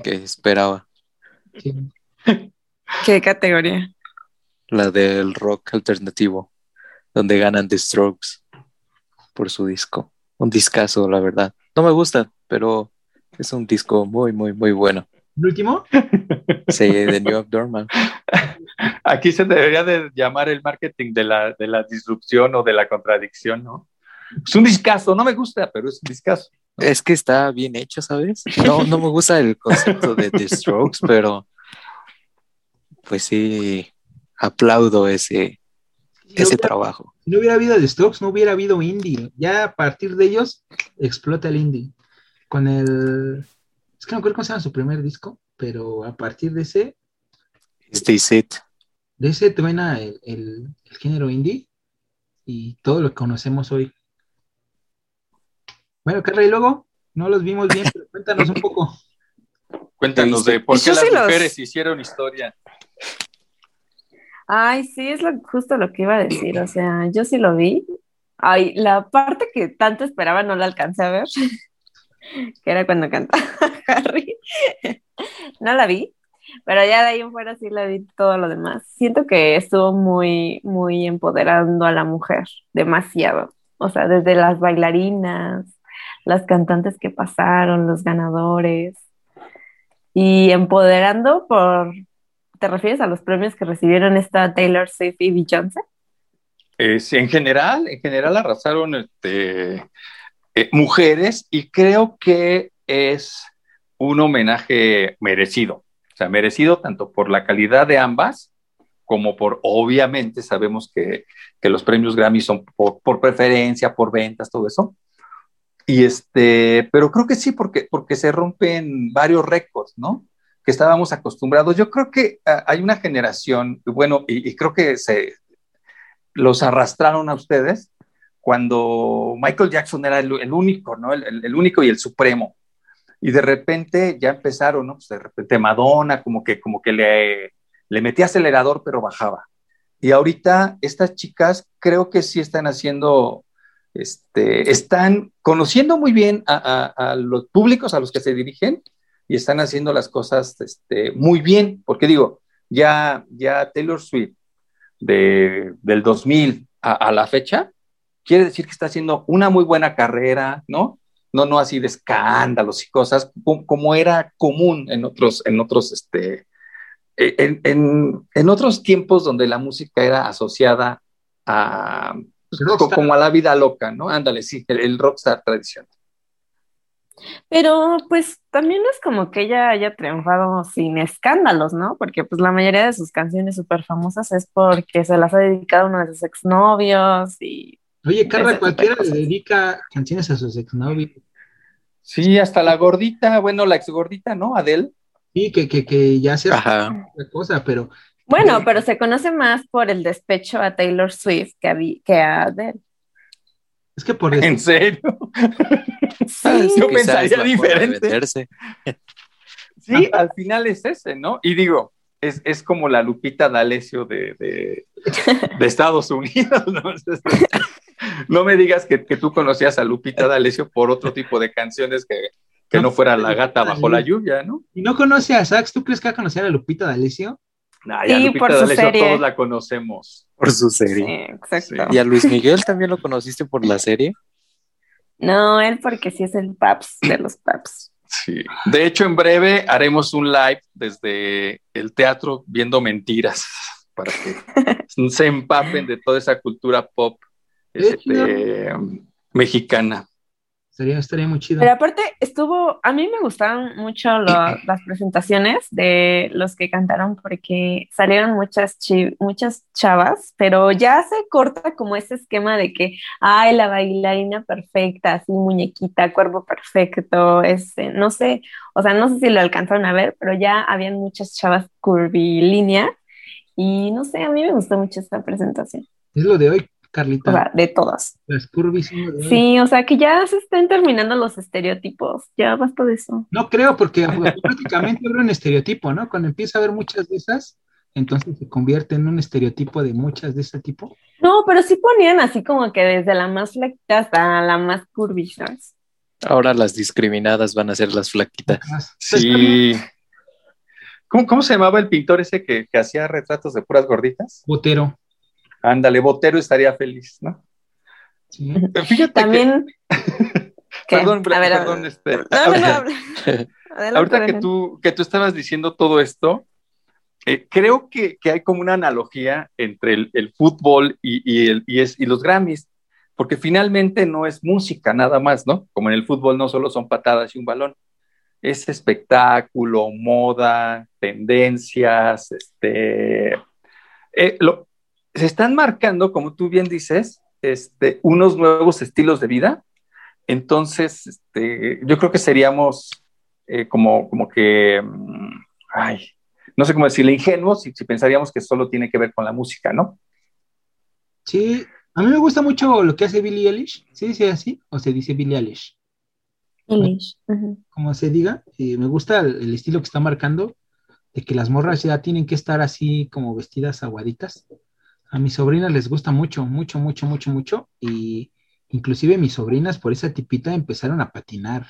[0.04, 0.88] esperaba.
[3.06, 3.92] ¿Qué categoría?
[4.68, 6.52] La del rock alternativo,
[7.12, 8.44] donde ganan The Strokes
[9.34, 10.14] por su disco.
[10.38, 11.52] Un discazo, la verdad.
[11.76, 12.92] No me gusta, pero
[13.40, 15.08] es un disco muy, muy, muy bueno.
[15.36, 15.86] ¿El último?
[16.68, 17.88] Sí, de New Dorman.
[19.04, 22.88] Aquí se debería de llamar el marketing de la, de la disrupción o de la
[22.88, 23.88] contradicción, ¿no?
[24.46, 26.52] Es un discazo, no me gusta, pero es un discazo.
[26.92, 28.44] Es que está bien hecho, ¿sabes?
[28.66, 31.48] No, no me gusta el concepto de The Strokes, pero
[33.04, 33.88] pues sí,
[34.38, 35.60] aplaudo ese,
[36.36, 37.14] ese trabajo.
[37.24, 39.32] Si no hubiera habido The Strokes, no hubiera habido indie.
[39.36, 40.64] Ya a partir de ellos
[40.98, 41.92] explota el indie.
[42.48, 43.46] Con el.
[44.00, 46.96] Es que no recuerdo cómo se llama su primer disco, pero a partir de ese,
[47.92, 48.56] Stay It.
[49.18, 51.68] de ese truena el, el- el género indie
[52.46, 53.92] y todo lo que conocemos hoy.
[56.10, 58.90] Bueno, Carla, y luego no los vimos bien, pero cuéntanos un poco.
[59.96, 62.56] Cuéntanos de por qué las sí los- mujeres hicieron historia.
[64.48, 66.58] Ay, sí, es lo- justo lo que iba a decir.
[66.60, 67.86] O sea, yo sí lo vi.
[68.40, 71.26] Ay, la parte que tanto esperaba no la alcancé a ver,
[72.64, 73.44] que era cuando cantaba
[73.88, 74.36] Harry.
[75.60, 76.16] No la vi,
[76.66, 78.84] pero ya de ahí en fuera sí la vi todo lo demás.
[78.96, 83.54] Siento que estuvo muy, muy empoderando a la mujer, demasiado.
[83.78, 85.66] O sea, desde las bailarinas,
[86.26, 88.96] las cantantes que pasaron, los ganadores,
[90.14, 91.94] y empoderando por,
[92.60, 95.82] ¿te refieres a los premios que recibieron esta Taylor Swift y Beyoncé?
[96.78, 99.86] Eh, en general, en general arrasaron este,
[100.56, 103.44] eh, mujeres y creo que es
[103.98, 105.76] un homenaje merecido.
[105.76, 108.52] O sea, merecido tanto por la calidad de ambas
[109.06, 111.26] como por, obviamente, sabemos que,
[111.60, 114.96] que los premios Grammy son por, por preferencia, por ventas, todo eso.
[115.90, 120.24] Y este, pero creo que sí, porque, porque se rompen varios récords, ¿no?
[120.64, 121.76] Que estábamos acostumbrados.
[121.76, 125.34] Yo creo que ah, hay una generación, bueno, y, y creo que se
[126.34, 127.92] los arrastraron a ustedes
[128.42, 131.14] cuando Michael Jackson era el, el único, ¿no?
[131.14, 132.56] El, el- el único y el supremo.
[133.22, 134.94] Y de repente ya empezaron, ¿no?
[134.96, 137.54] Pues de repente Madonna como que, como que le,
[137.90, 139.46] le metía acelerador, pero bajaba.
[140.02, 143.44] Y ahorita estas chicas creo que sí están haciendo,
[143.94, 148.82] este, están conociendo muy bien a, los públicos a los que se dirigen
[149.28, 154.36] y están haciendo las cosas este, muy bien, porque digo, ya, ya Taylor Swift
[155.00, 157.72] de, del 2000 a, a la fecha,
[158.24, 161.00] quiere decir que está haciendo una muy buena carrera, ¿no?
[161.32, 165.92] No, no así de escándalos y cosas, como, como era común en otros, en otros,
[165.92, 166.48] este,
[167.18, 171.02] en, en, en otros tiempos donde la música era asociada
[171.46, 172.16] a,
[172.52, 172.96] Rockstar.
[172.96, 174.10] como a la vida loca, ¿no?
[174.10, 175.90] Ándale, sí, el, el rockstar tradicional.
[177.50, 181.98] Pero pues también no es como que ella haya triunfado sin escándalos, ¿no?
[181.98, 185.86] Porque pues la mayoría de sus canciones súper famosas es porque se las ha dedicado
[185.86, 191.12] a uno de sus exnovios y Oye, Carla, cualquiera le dedica canciones a sus exnovios.
[192.02, 194.56] Sí, hasta la gordita, bueno, la ex gordita, ¿no?
[194.56, 194.92] Adele.
[195.34, 197.08] Sí, que, que, que ya sea Ajá.
[197.14, 197.90] otra cosa, pero
[198.30, 202.14] bueno, pero se conoce más por el despecho a Taylor Swift que a, Vi- que
[202.22, 202.80] a Adele.
[203.96, 204.46] es que por eso.
[204.46, 205.00] ¿En serio?
[206.28, 208.20] Sí, yo pensaría diferente.
[209.82, 211.40] Sí, al final es ese, ¿no?
[211.42, 214.86] Y digo, es, es como la Lupita D'Alessio de, de,
[215.58, 216.92] de Estados Unidos, ¿no?
[216.96, 217.22] Entonces,
[218.28, 222.06] no me digas que, que tú conocías a Lupita D'Alessio por otro tipo de canciones
[222.06, 222.30] que,
[222.70, 224.64] que no fuera La gata bajo la lluvia, ¿no?
[224.74, 227.40] Si no conoce a Sax, ¿tú crees que va a conocer a Lupita D'Alessio?
[227.86, 229.02] Nah, ya Sí, Lupita por su D'Alessio serie.
[229.02, 230.28] todos la conocemos.
[230.36, 231.26] Por su sí, serie.
[231.26, 231.88] exacto.
[231.92, 234.14] ¿Y a Luis Miguel también lo conociste por la serie?
[235.18, 237.92] No, él porque sí es el paps de los paps.
[238.06, 238.44] Sí.
[238.66, 243.46] De hecho, en breve haremos un live desde el teatro viendo mentiras
[243.94, 244.36] para que
[245.10, 247.20] se empapen de toda esa cultura pop
[247.74, 248.74] este,
[249.34, 250.08] mexicana.
[250.80, 251.60] Estaría, estaría muy chido.
[251.60, 257.18] Pero aparte estuvo, a mí me gustaron mucho lo- las presentaciones de los que cantaron
[257.18, 262.98] porque salieron muchas, chi- muchas chavas, pero ya se corta como ese esquema de que,
[263.20, 268.42] ay, la bailarina perfecta, así muñequita, cuerpo perfecto, este, no sé,
[268.74, 272.90] o sea, no sé si lo alcanzaron a ver, pero ya habían muchas chavas curvilínea
[273.58, 276.92] y no sé, a mí me gustó mucho esta presentación, Es lo de hoy, o
[276.92, 277.32] Carlita.
[277.32, 278.20] sea, de todas.
[278.28, 279.24] Las curvis hoy.
[279.30, 283.28] Sí, o sea, que ya se están terminando los estereotipos, ya basta de eso.
[283.32, 284.08] No creo, porque
[284.42, 286.10] prácticamente era un estereotipo, ¿no?
[286.10, 287.58] Cuando empieza a haber muchas de esas,
[287.94, 290.96] entonces se convierte en un estereotipo de muchas de ese tipo.
[291.22, 295.28] No, pero sí ponían así como que desde la más flaquita hasta la más curvy,
[295.28, 295.76] ¿sabes?
[296.26, 298.60] Ahora las discriminadas van a ser las flaquitas.
[298.70, 298.96] Más.
[299.00, 299.74] Sí.
[301.08, 304.44] ¿Cómo, cómo se llamaba el pintor ese que, que hacía retratos de puras gorditas?
[304.46, 304.99] Botero.
[305.62, 307.44] Ándale, Botero estaría feliz, ¿no?
[308.30, 308.54] Sí.
[308.86, 310.98] Fíjate También, que.
[310.98, 311.86] Perdón, A ver, a ver.
[311.86, 312.66] este, No, no, no.
[312.68, 312.86] ahorita-
[313.72, 316.46] Adelante, ahorita que tú, que tú estabas diciendo todo esto,
[317.26, 321.64] eh, creo que, que hay como una analogía entre el, el fútbol y, y el-
[321.68, 322.68] y es, y los Grammys,
[323.16, 325.68] porque finalmente no es música nada más, ¿no?
[325.74, 327.76] Como en el fútbol no solo son patadas y un balón,
[328.42, 333.34] es espectáculo, moda, tendencias, este,
[334.14, 334.68] eh, lo-
[335.20, 339.64] se están marcando, como tú bien dices, este, unos nuevos estilos de vida.
[340.28, 342.90] Entonces, este, yo creo que seríamos
[343.48, 346.10] eh, como, como que, mm, ay,
[346.56, 349.32] no sé cómo decirle, ingenuos si, si pensaríamos que solo tiene que ver con la
[349.32, 350.00] música, ¿no?
[351.26, 353.88] Sí, a mí me gusta mucho lo que hace Billie Eilish.
[353.94, 354.60] ¿Sí dice así?
[354.70, 355.76] ¿O se dice Billie Eilish?
[356.68, 357.18] English.
[357.28, 357.64] Ujú.
[357.70, 358.44] Como se diga.
[358.58, 360.56] eh, me gusta el, el estilo que está marcando,
[361.14, 364.46] de que las morras ya tienen que estar así como vestidas aguaditas.
[365.12, 367.70] A mis sobrinas les gusta mucho, mucho, mucho, mucho, mucho.
[367.80, 368.32] Y
[368.70, 371.68] inclusive mis sobrinas por esa tipita empezaron a patinar.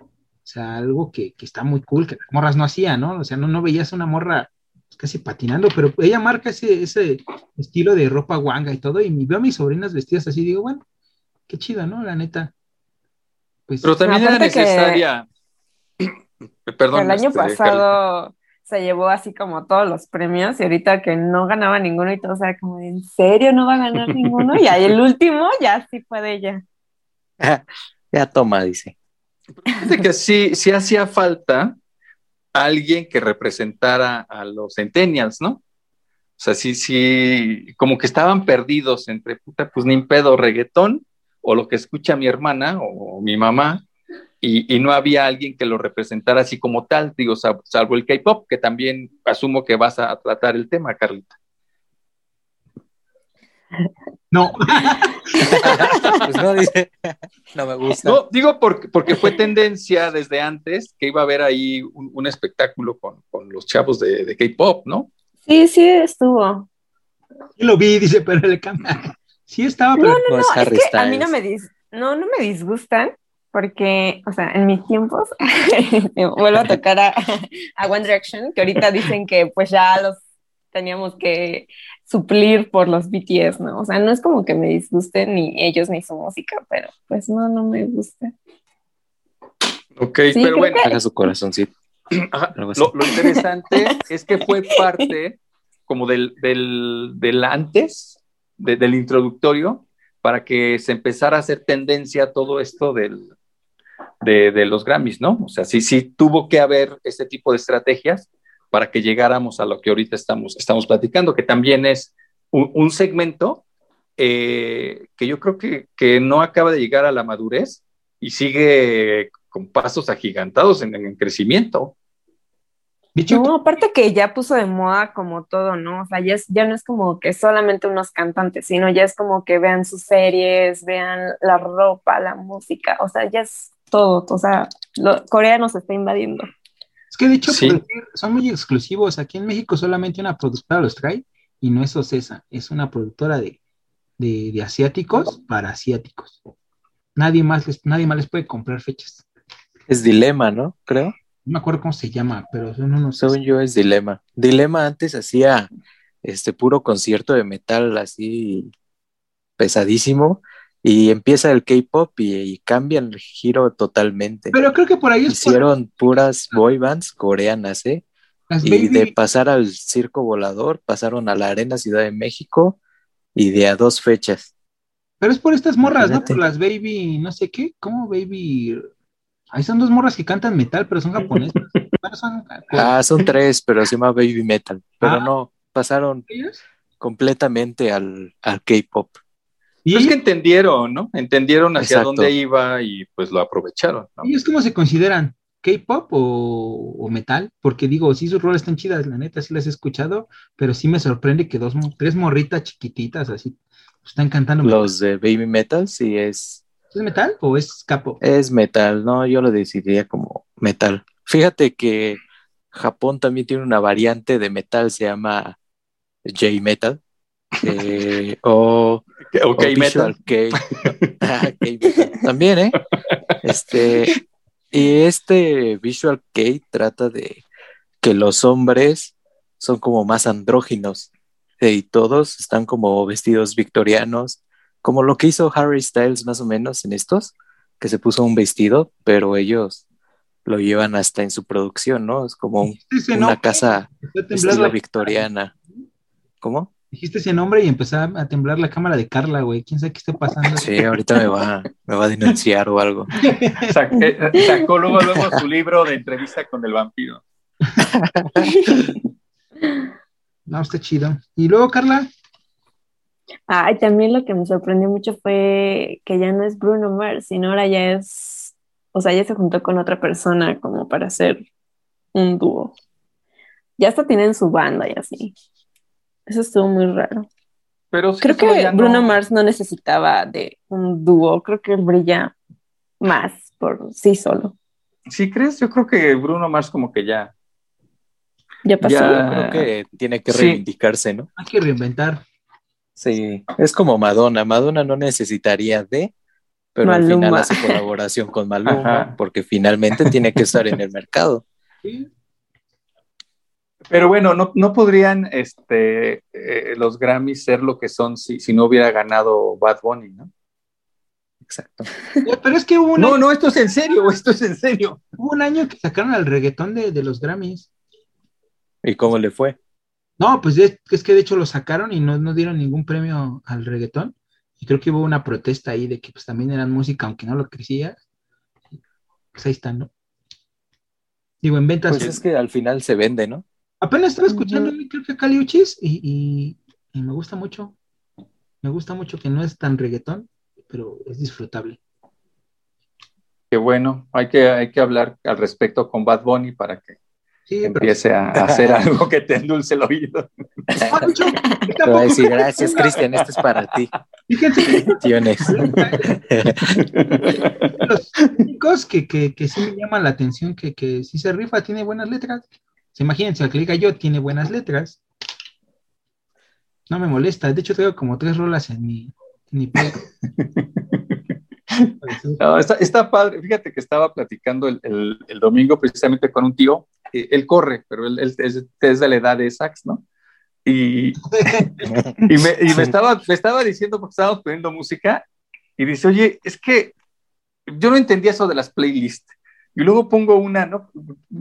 [0.00, 3.20] O sea, algo que, que está muy cool, que las morras no hacían, ¿no?
[3.20, 4.50] O sea, no, no veías una morra
[4.96, 7.18] casi patinando, pero ella marca ese, ese
[7.56, 10.86] estilo de ropa guanga y todo, y veo a mis sobrinas vestidas así, digo, bueno,
[11.46, 12.02] qué chido, ¿no?
[12.02, 12.54] La neta.
[13.66, 15.28] Pues, Pero también era aparte que- necesaria.
[16.78, 17.02] Perdón.
[17.04, 18.34] el año este, pasado
[18.72, 22.32] se llevó así como todos los premios y ahorita que no ganaba ninguno y todo,
[22.32, 24.58] o sea, como, ¿en serio no va a ganar ninguno?
[24.58, 26.62] Y ahí el último ya sí fue de ella.
[28.12, 28.96] ya toma, dice.
[29.62, 31.76] Fíjate que sí, sí hacía falta
[32.50, 35.50] alguien que representara a los centennials, ¿no?
[35.50, 35.62] O
[36.44, 41.04] sea, sí, sí, como que estaban perdidos entre puta, pues ni pedo, reggaetón,
[41.42, 43.84] o lo que escucha mi hermana o, mi mamá,
[44.44, 48.04] y, y no había alguien que lo representara así como tal, digo, sal- salvo el
[48.04, 51.36] K-pop, que también asumo que vas a tratar el tema, Carlita.
[54.30, 54.52] no,
[56.24, 56.90] Pues no, dice,
[57.54, 58.08] no me gusta.
[58.10, 62.26] No, digo porque, porque fue tendencia desde antes que iba a haber ahí un, un
[62.26, 65.10] espectáculo con, con los chavos de, de K-pop, ¿no?
[65.46, 66.68] Sí, sí estuvo.
[67.56, 69.16] yo lo vi, dice, pero le cambia.
[69.44, 72.16] Sí estaba, pero no, es No, Harry es que a mí no me dis- no,
[72.16, 73.12] no me disgustan
[73.52, 75.28] porque, o sea, en mis tiempos
[76.14, 77.14] vuelvo a tocar a,
[77.76, 80.16] a One Direction, que ahorita dicen que pues ya los
[80.70, 81.68] teníamos que
[82.04, 83.80] suplir por los BTS, ¿no?
[83.80, 87.28] O sea, no es como que me disgusten ni ellos ni su música, pero pues
[87.28, 88.32] no, no me gusta.
[89.98, 91.76] Ok, Sí, pero bueno, Haga su corazoncito.
[92.32, 95.38] ajá, lo, lo interesante es que fue parte
[95.84, 98.18] como del, del, del antes,
[98.56, 99.86] de- del introductorio,
[100.22, 103.36] para que se empezara a hacer tendencia todo esto del,
[104.24, 105.38] de, de los Grammys, ¿no?
[105.44, 108.28] O sea, sí, sí tuvo que haber este tipo de estrategias
[108.70, 112.14] para que llegáramos a lo que ahorita estamos, estamos platicando, que también es
[112.50, 113.64] un, un segmento
[114.16, 117.82] eh, que yo creo que, que no acaba de llegar a la madurez
[118.20, 121.96] y sigue con pasos agigantados en, en crecimiento.
[123.42, 126.00] No, aparte que ya puso de moda como todo, ¿no?
[126.02, 129.14] O sea, ya, es- ya no es como que solamente unos cantantes, sino ya es
[129.14, 134.24] como que vean sus series, vean la ropa, la música, o sea, ya es todo,
[134.28, 136.42] o sea, lo- Corea nos está invadiendo.
[137.10, 137.68] es que de hecho Sí.
[137.68, 139.18] decir, son muy exclusivos.
[139.18, 141.24] Aquí en México solamente una productora los trae
[141.60, 143.60] y no es Ocesa, es una productora de,
[144.16, 146.42] de, de asiáticos para asiáticos.
[147.14, 149.26] Nadie más, les, nadie más les puede comprar fechas.
[149.86, 150.78] Es Dilema, ¿no?
[150.86, 151.14] Creo.
[151.44, 153.18] No me acuerdo cómo se llama, pero son unos...
[153.18, 154.22] Según yo es Dilema.
[154.34, 155.68] Dilema antes hacía
[156.22, 158.70] este puro concierto de metal así
[159.56, 160.40] pesadísimo
[160.82, 164.50] y empieza el K-pop y, y cambian el giro totalmente.
[164.50, 168.04] Pero creo que por ahí es por Hicieron puras boy bands coreanas, ¿eh?
[168.48, 172.80] las Y baby, de pasar al circo volador, pasaron a la Arena Ciudad de México
[173.34, 174.54] y de a dos fechas.
[175.18, 176.22] pero es por estas morras, ¿no?
[176.24, 178.76] Por las baby, no sé qué, ¿cómo baby?
[179.50, 181.54] Ahí son dos morras que cantan metal, pero son japonesas.
[182.02, 184.82] Bueno, son Ah, son tres, pero se llama Baby Metal.
[184.98, 185.20] Pero Ah.
[185.20, 186.24] no, pasaron
[186.98, 189.08] completamente al, al K-pop.
[189.84, 191.10] Y Es que entendieron, ¿no?
[191.12, 192.12] Entendieron hacia Exacto.
[192.14, 194.22] dónde iba y pues lo aprovecharon, ¿no?
[194.24, 195.34] ellos cómo se consideran?
[195.60, 197.50] ¿K-pop o, o metal?
[197.60, 200.88] Porque digo, sí, sus rolas están chidas, la neta, sí las he escuchado, pero sí
[200.88, 203.56] me sorprende que dos, tres morritas chiquititas así
[204.04, 204.64] están cantando.
[204.64, 206.64] Los de Baby Metal sí es,
[206.94, 208.18] ¿Es metal o es capo?
[208.20, 211.04] es metal, no, yo lo decidiría como metal.
[211.24, 212.16] Fíjate que
[212.70, 215.58] Japón también tiene una variante de metal, se llama
[216.24, 217.00] J-Metal.
[217.62, 219.04] Eh, o
[219.44, 220.14] Ok, o metal.
[220.16, 220.34] Visual K.
[221.20, 222.10] Ah, K-Metal.
[222.22, 222.72] También, ¿eh?
[223.42, 224.26] Este,
[224.70, 227.44] y este Visual K trata de
[228.00, 229.14] que los hombres
[229.58, 231.12] son como más andróginos
[231.60, 234.42] eh, y todos están como vestidos victorianos,
[234.80, 237.34] como lo que hizo Harry Styles más o menos en estos,
[237.78, 239.86] que se puso un vestido, pero ellos
[240.44, 242.26] lo llevan hasta en su producción, ¿no?
[242.26, 242.78] Es como un-
[243.16, 243.88] una casa
[244.28, 245.56] estilo victoriana.
[246.40, 246.74] ¿Cómo?
[246.92, 249.64] Dijiste ese nombre y empezó a temblar la cámara de Carla, güey.
[249.64, 250.58] ¿Quién sabe qué está pasando?
[250.58, 253.06] Sí, ahorita me va, me va a denunciar o algo.
[253.72, 257.24] Sac- eh, Sacó luego, luego su libro de entrevista con el vampiro.
[260.44, 261.16] No, está chido.
[261.36, 262.06] Y luego, Carla,
[263.46, 267.48] Ay, también lo que me sorprendió mucho fue que ya no es Bruno Mars, sino
[267.50, 268.54] ahora ya es,
[268.90, 271.46] o sea, ya se juntó con otra persona como para hacer
[272.12, 272.74] un dúo.
[273.78, 275.34] Ya hasta tienen su banda y así.
[276.26, 277.26] Eso estuvo muy raro.
[277.90, 281.74] Pero sí, Creo que ya no- Bruno Mars no necesitaba de un dúo, creo que
[281.74, 282.36] él brilla
[283.00, 284.56] más por sí solo.
[285.10, 285.58] ¿Sí crees?
[285.60, 287.34] Yo creo que Bruno Mars como que ya.
[288.64, 288.94] Ya pasó.
[288.94, 289.30] Ya.
[289.30, 290.38] Creo que tiene que Sí.
[290.38, 291.28] reivindicarse, ¿no?
[291.36, 292.22] hay que reinventar.
[292.94, 294.44] Sí, es como Madonna.
[294.44, 296.14] Madonna no necesitaría de,
[296.72, 299.14] pero al final hace colaboración con Maluma, Ajá.
[299.16, 301.44] porque finalmente tiene que estar en el mercado.
[301.82, 302.08] Sí.
[303.88, 308.52] Pero bueno, no, no podrían este, eh, los Grammys ser lo que son si, si
[308.52, 310.30] no hubiera ganado Bad Bunny, ¿no?
[311.40, 311.84] Exacto.
[312.42, 314.56] Pero es que hubo un, No, año, no, esto es en serio, esto es en
[314.56, 315.02] serio.
[315.16, 317.70] hubo un año que sacaron al reggaetón de, de los Grammys.
[318.82, 319.58] ¿Y cómo le fue?
[320.18, 323.42] No, pues es, es que de hecho lo sacaron y no, no dieron ningún premio
[323.44, 324.14] al reggaetón.
[324.58, 327.34] Y creo que hubo una protesta ahí de que pues también eran música, aunque no
[327.34, 327.96] lo crecía.
[329.32, 329.90] Pues ahí están, ¿no?
[331.40, 331.96] Digo, en ventas.
[331.96, 333.44] Pues es que al final se vende, ¿no?
[333.82, 334.88] Apenas estaba escuchando, Ujú.
[334.88, 336.56] creo que a Caliuchis y, y,
[336.92, 337.74] y me gusta mucho.
[338.60, 340.28] Me gusta mucho que no es tan reggaetón,
[340.68, 341.80] pero es disfrutable.
[343.50, 346.98] Qué bueno, hay que, hay que hablar al respecto con Bad Bunny para que
[347.44, 350.30] Sí, pero empiece a hacer algo que te endulce el oído.
[350.92, 351.00] Ah,
[351.76, 353.90] Te voy a decir, gracias, Cristian, esto es para ti.
[354.28, 354.86] Fíjense
[357.88, 361.64] los únicos que, que, que sí me llaman la atención, que, que sí se rifa,
[361.64, 362.48] tiene buenas letras.
[362.92, 365.02] Se imagínense, al que diga yo, tiene buenas letras.
[366.90, 367.52] No me molesta.
[367.52, 369.12] De hecho, tengo como tres rolas en mi,
[369.52, 369.72] en mi.
[372.38, 373.40] No, está, está padre.
[373.40, 376.86] Fíjate que estaba platicando el, el- el domingo precisamente con un tío.
[377.12, 380.04] Eh, Él corre, pero él, él es, es de la edad de Sax, ¿no?
[380.64, 385.24] Y, y, me, y me estaba, me estaba diciendo, porque estábamos poniendo música,
[385.76, 386.92] y dice, oye, es que
[387.66, 389.32] yo no entendía eso de las playlists.
[389.74, 390.90] Y luego pongo una, ¿no?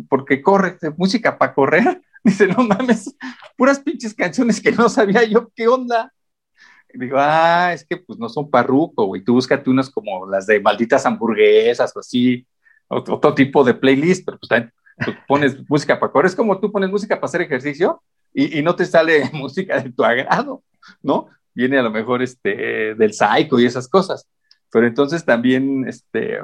[0.09, 2.01] Porque corre, música para correr.
[2.23, 3.15] Dice, no mames,
[3.57, 6.13] puras pinches canciones que no sabía yo qué onda.
[6.93, 9.23] Y digo, ah, es que pues no son parruco, güey.
[9.23, 12.45] Tú búscate unas como las de malditas hamburguesas o así,
[12.87, 16.27] otro, otro tipo de playlist, pero pues también tú pones música para correr.
[16.27, 19.91] Es como tú pones música para hacer ejercicio y, y no te sale música de
[19.91, 20.63] tu agrado,
[21.01, 21.27] ¿no?
[21.53, 24.27] Viene a lo mejor este, del psycho y esas cosas.
[24.71, 26.39] Pero entonces también, este,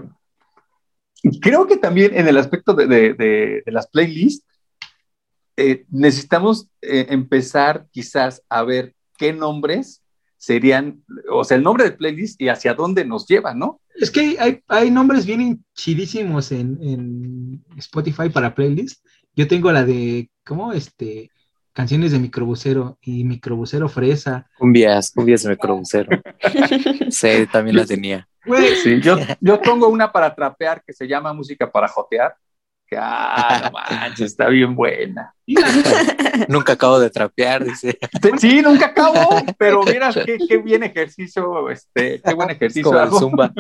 [1.42, 4.46] creo que también en el aspecto de, de, las playlists,
[5.56, 10.04] eh, necesitamos eh, empezar quizás a ver qué nombres
[10.38, 13.82] serían, o sea, el nombre de playlist y hacia dónde nos lleva, ¿no?
[13.96, 19.04] Es que hay, hay nombres bien chidísimos en, en Spotify para playlist.
[19.36, 20.74] Yo tengo la de, ¿cómo?
[20.74, 21.32] Este,
[21.78, 24.50] canciones de microbusero y microbusero fresa.
[24.58, 26.10] Cumbias, cumbias de microbusero.
[27.12, 28.28] Sí, también la tenía.
[28.82, 32.36] Sí, yo, yo tengo una para trapear que se llama Música para Jotear,
[32.98, 35.34] ah, no manches, está bien buena.
[36.48, 37.98] Nunca acabo de trapear, dice.
[38.38, 43.10] Sí, nunca acabo, pero mira qué, qué bien ejercicio, este, qué buen ejercicio como el.
[43.12, 43.54] Zumba.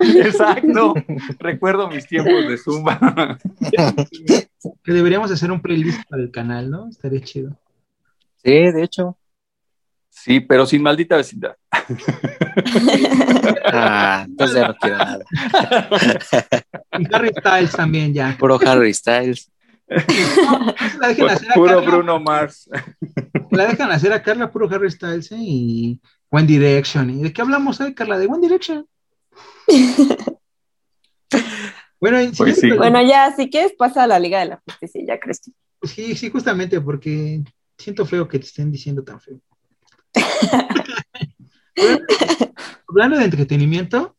[0.00, 0.94] Exacto,
[1.38, 3.38] recuerdo mis tiempos de Zumba.
[4.82, 6.88] que deberíamos hacer un playlist para el canal, ¿no?
[6.88, 7.56] Estaría chido.
[8.42, 9.16] Sí, de hecho.
[10.22, 11.56] Sí, pero sin maldita vecindad.
[13.72, 15.24] Ah, entonces ya no quiero nada.
[16.98, 18.36] Y Harry Styles también ya.
[18.38, 19.50] Puro Harry Styles.
[19.86, 22.68] La dejen hacer a Puro Carla, Bruno Mars.
[23.50, 25.36] la dejan hacer a Carla, puro Harry Styles ¿eh?
[25.38, 26.00] y
[26.30, 27.10] One Direction.
[27.10, 28.18] ¿Y de qué hablamos hoy, Carla?
[28.18, 28.86] De One Direction.
[32.00, 32.70] Bueno, Pues sí.
[32.72, 35.54] Bueno, ya, si quieres, pasa a la Liga de la Justicia, ya, Cristian.
[35.82, 37.42] Sí, sí, justamente porque
[37.78, 39.38] siento feo que te estén diciendo tan feo.
[42.88, 44.16] Hablando de entretenimiento,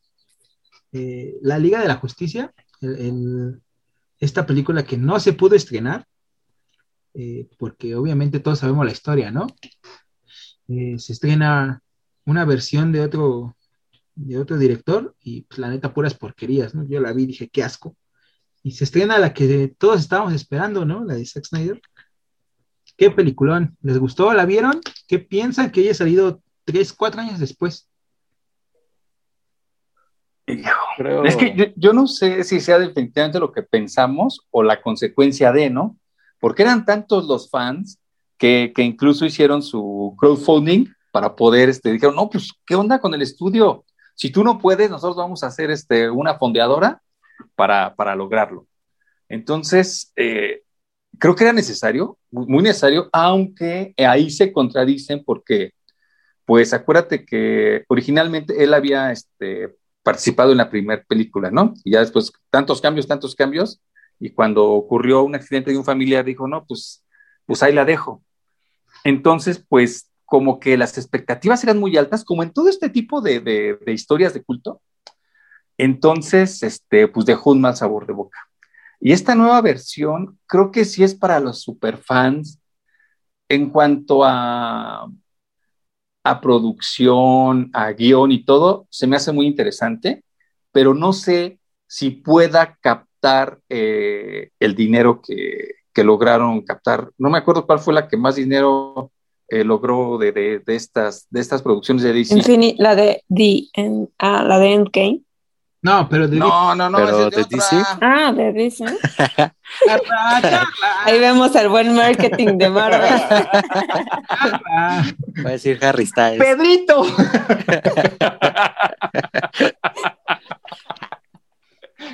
[0.92, 2.52] eh, la Liga de la Justicia,
[4.18, 6.06] esta película que no se pudo estrenar,
[7.14, 9.46] eh, porque obviamente todos sabemos la historia, ¿no?
[10.68, 11.82] Eh, se estrena
[12.24, 13.56] una versión de otro,
[14.14, 16.86] de otro director y pues, la neta puras porquerías, ¿no?
[16.88, 17.96] Yo la vi y dije, qué asco.
[18.62, 21.04] Y se estrena la que todos estábamos esperando, ¿no?
[21.04, 21.80] La de Zack Snyder.
[22.96, 23.76] Qué peliculón.
[23.82, 24.32] ¿Les gustó?
[24.32, 24.80] ¿La vieron?
[25.08, 27.88] ¿Qué piensan que haya salido tres, cuatro años después?
[30.96, 31.24] Creo...
[31.24, 35.52] Es que yo, yo no sé si sea definitivamente lo que pensamos o la consecuencia
[35.52, 35.96] de, ¿no?
[36.40, 37.98] Porque eran tantos los fans
[38.36, 43.14] que, que incluso hicieron su crowdfunding para poder, este, dijeron, no, pues, ¿qué onda con
[43.14, 43.84] el estudio?
[44.14, 47.00] Si tú no puedes, nosotros vamos a hacer este, una fondeadora
[47.54, 48.66] para, para lograrlo.
[49.28, 50.62] Entonces, eh,
[51.22, 55.70] creo que era necesario, muy necesario, aunque ahí se contradicen porque,
[56.46, 61.74] pues acuérdate que originalmente él había este, participado en la primera película, ¿no?
[61.84, 63.80] Y ya después, tantos cambios, tantos cambios,
[64.20, 67.04] y cuando ocurrió un accidente de un familiar, dijo, no, pues,
[67.46, 68.22] pues ahí la dejo.
[69.04, 73.40] Entonces, pues como que las expectativas eran muy altas, como en todo este tipo de,
[73.40, 74.82] de- de historias de culto.
[75.78, 78.38] Entonces, este, pues dejó un mal sabor de boca.
[79.04, 82.60] Y esta nueva versión creo que sí es para los superfans
[83.48, 85.10] en cuanto a,
[86.24, 90.22] a producción, a guion y todo, se me hace muy interesante,
[90.70, 97.10] pero no sé si pueda captar eh, el dinero que, que lograron captar.
[97.18, 99.10] No me acuerdo cuál fue la que más dinero
[99.48, 102.36] eh, logró de, de- estas, de estas producciones de DC.
[102.36, 103.68] Infini- la de The
[104.20, 105.22] la de Endgame.
[105.82, 107.56] No, pero de No, no, no, Pero es de.
[107.56, 107.82] DC.
[108.00, 108.84] Ah, de DC.
[109.84, 110.68] Carla, Carla,
[111.04, 113.00] Ahí vemos el buen marketing de Marvel.
[114.28, 115.04] Carla.
[115.44, 116.38] Va a decir Harry Styles.
[116.38, 117.04] Pedrito.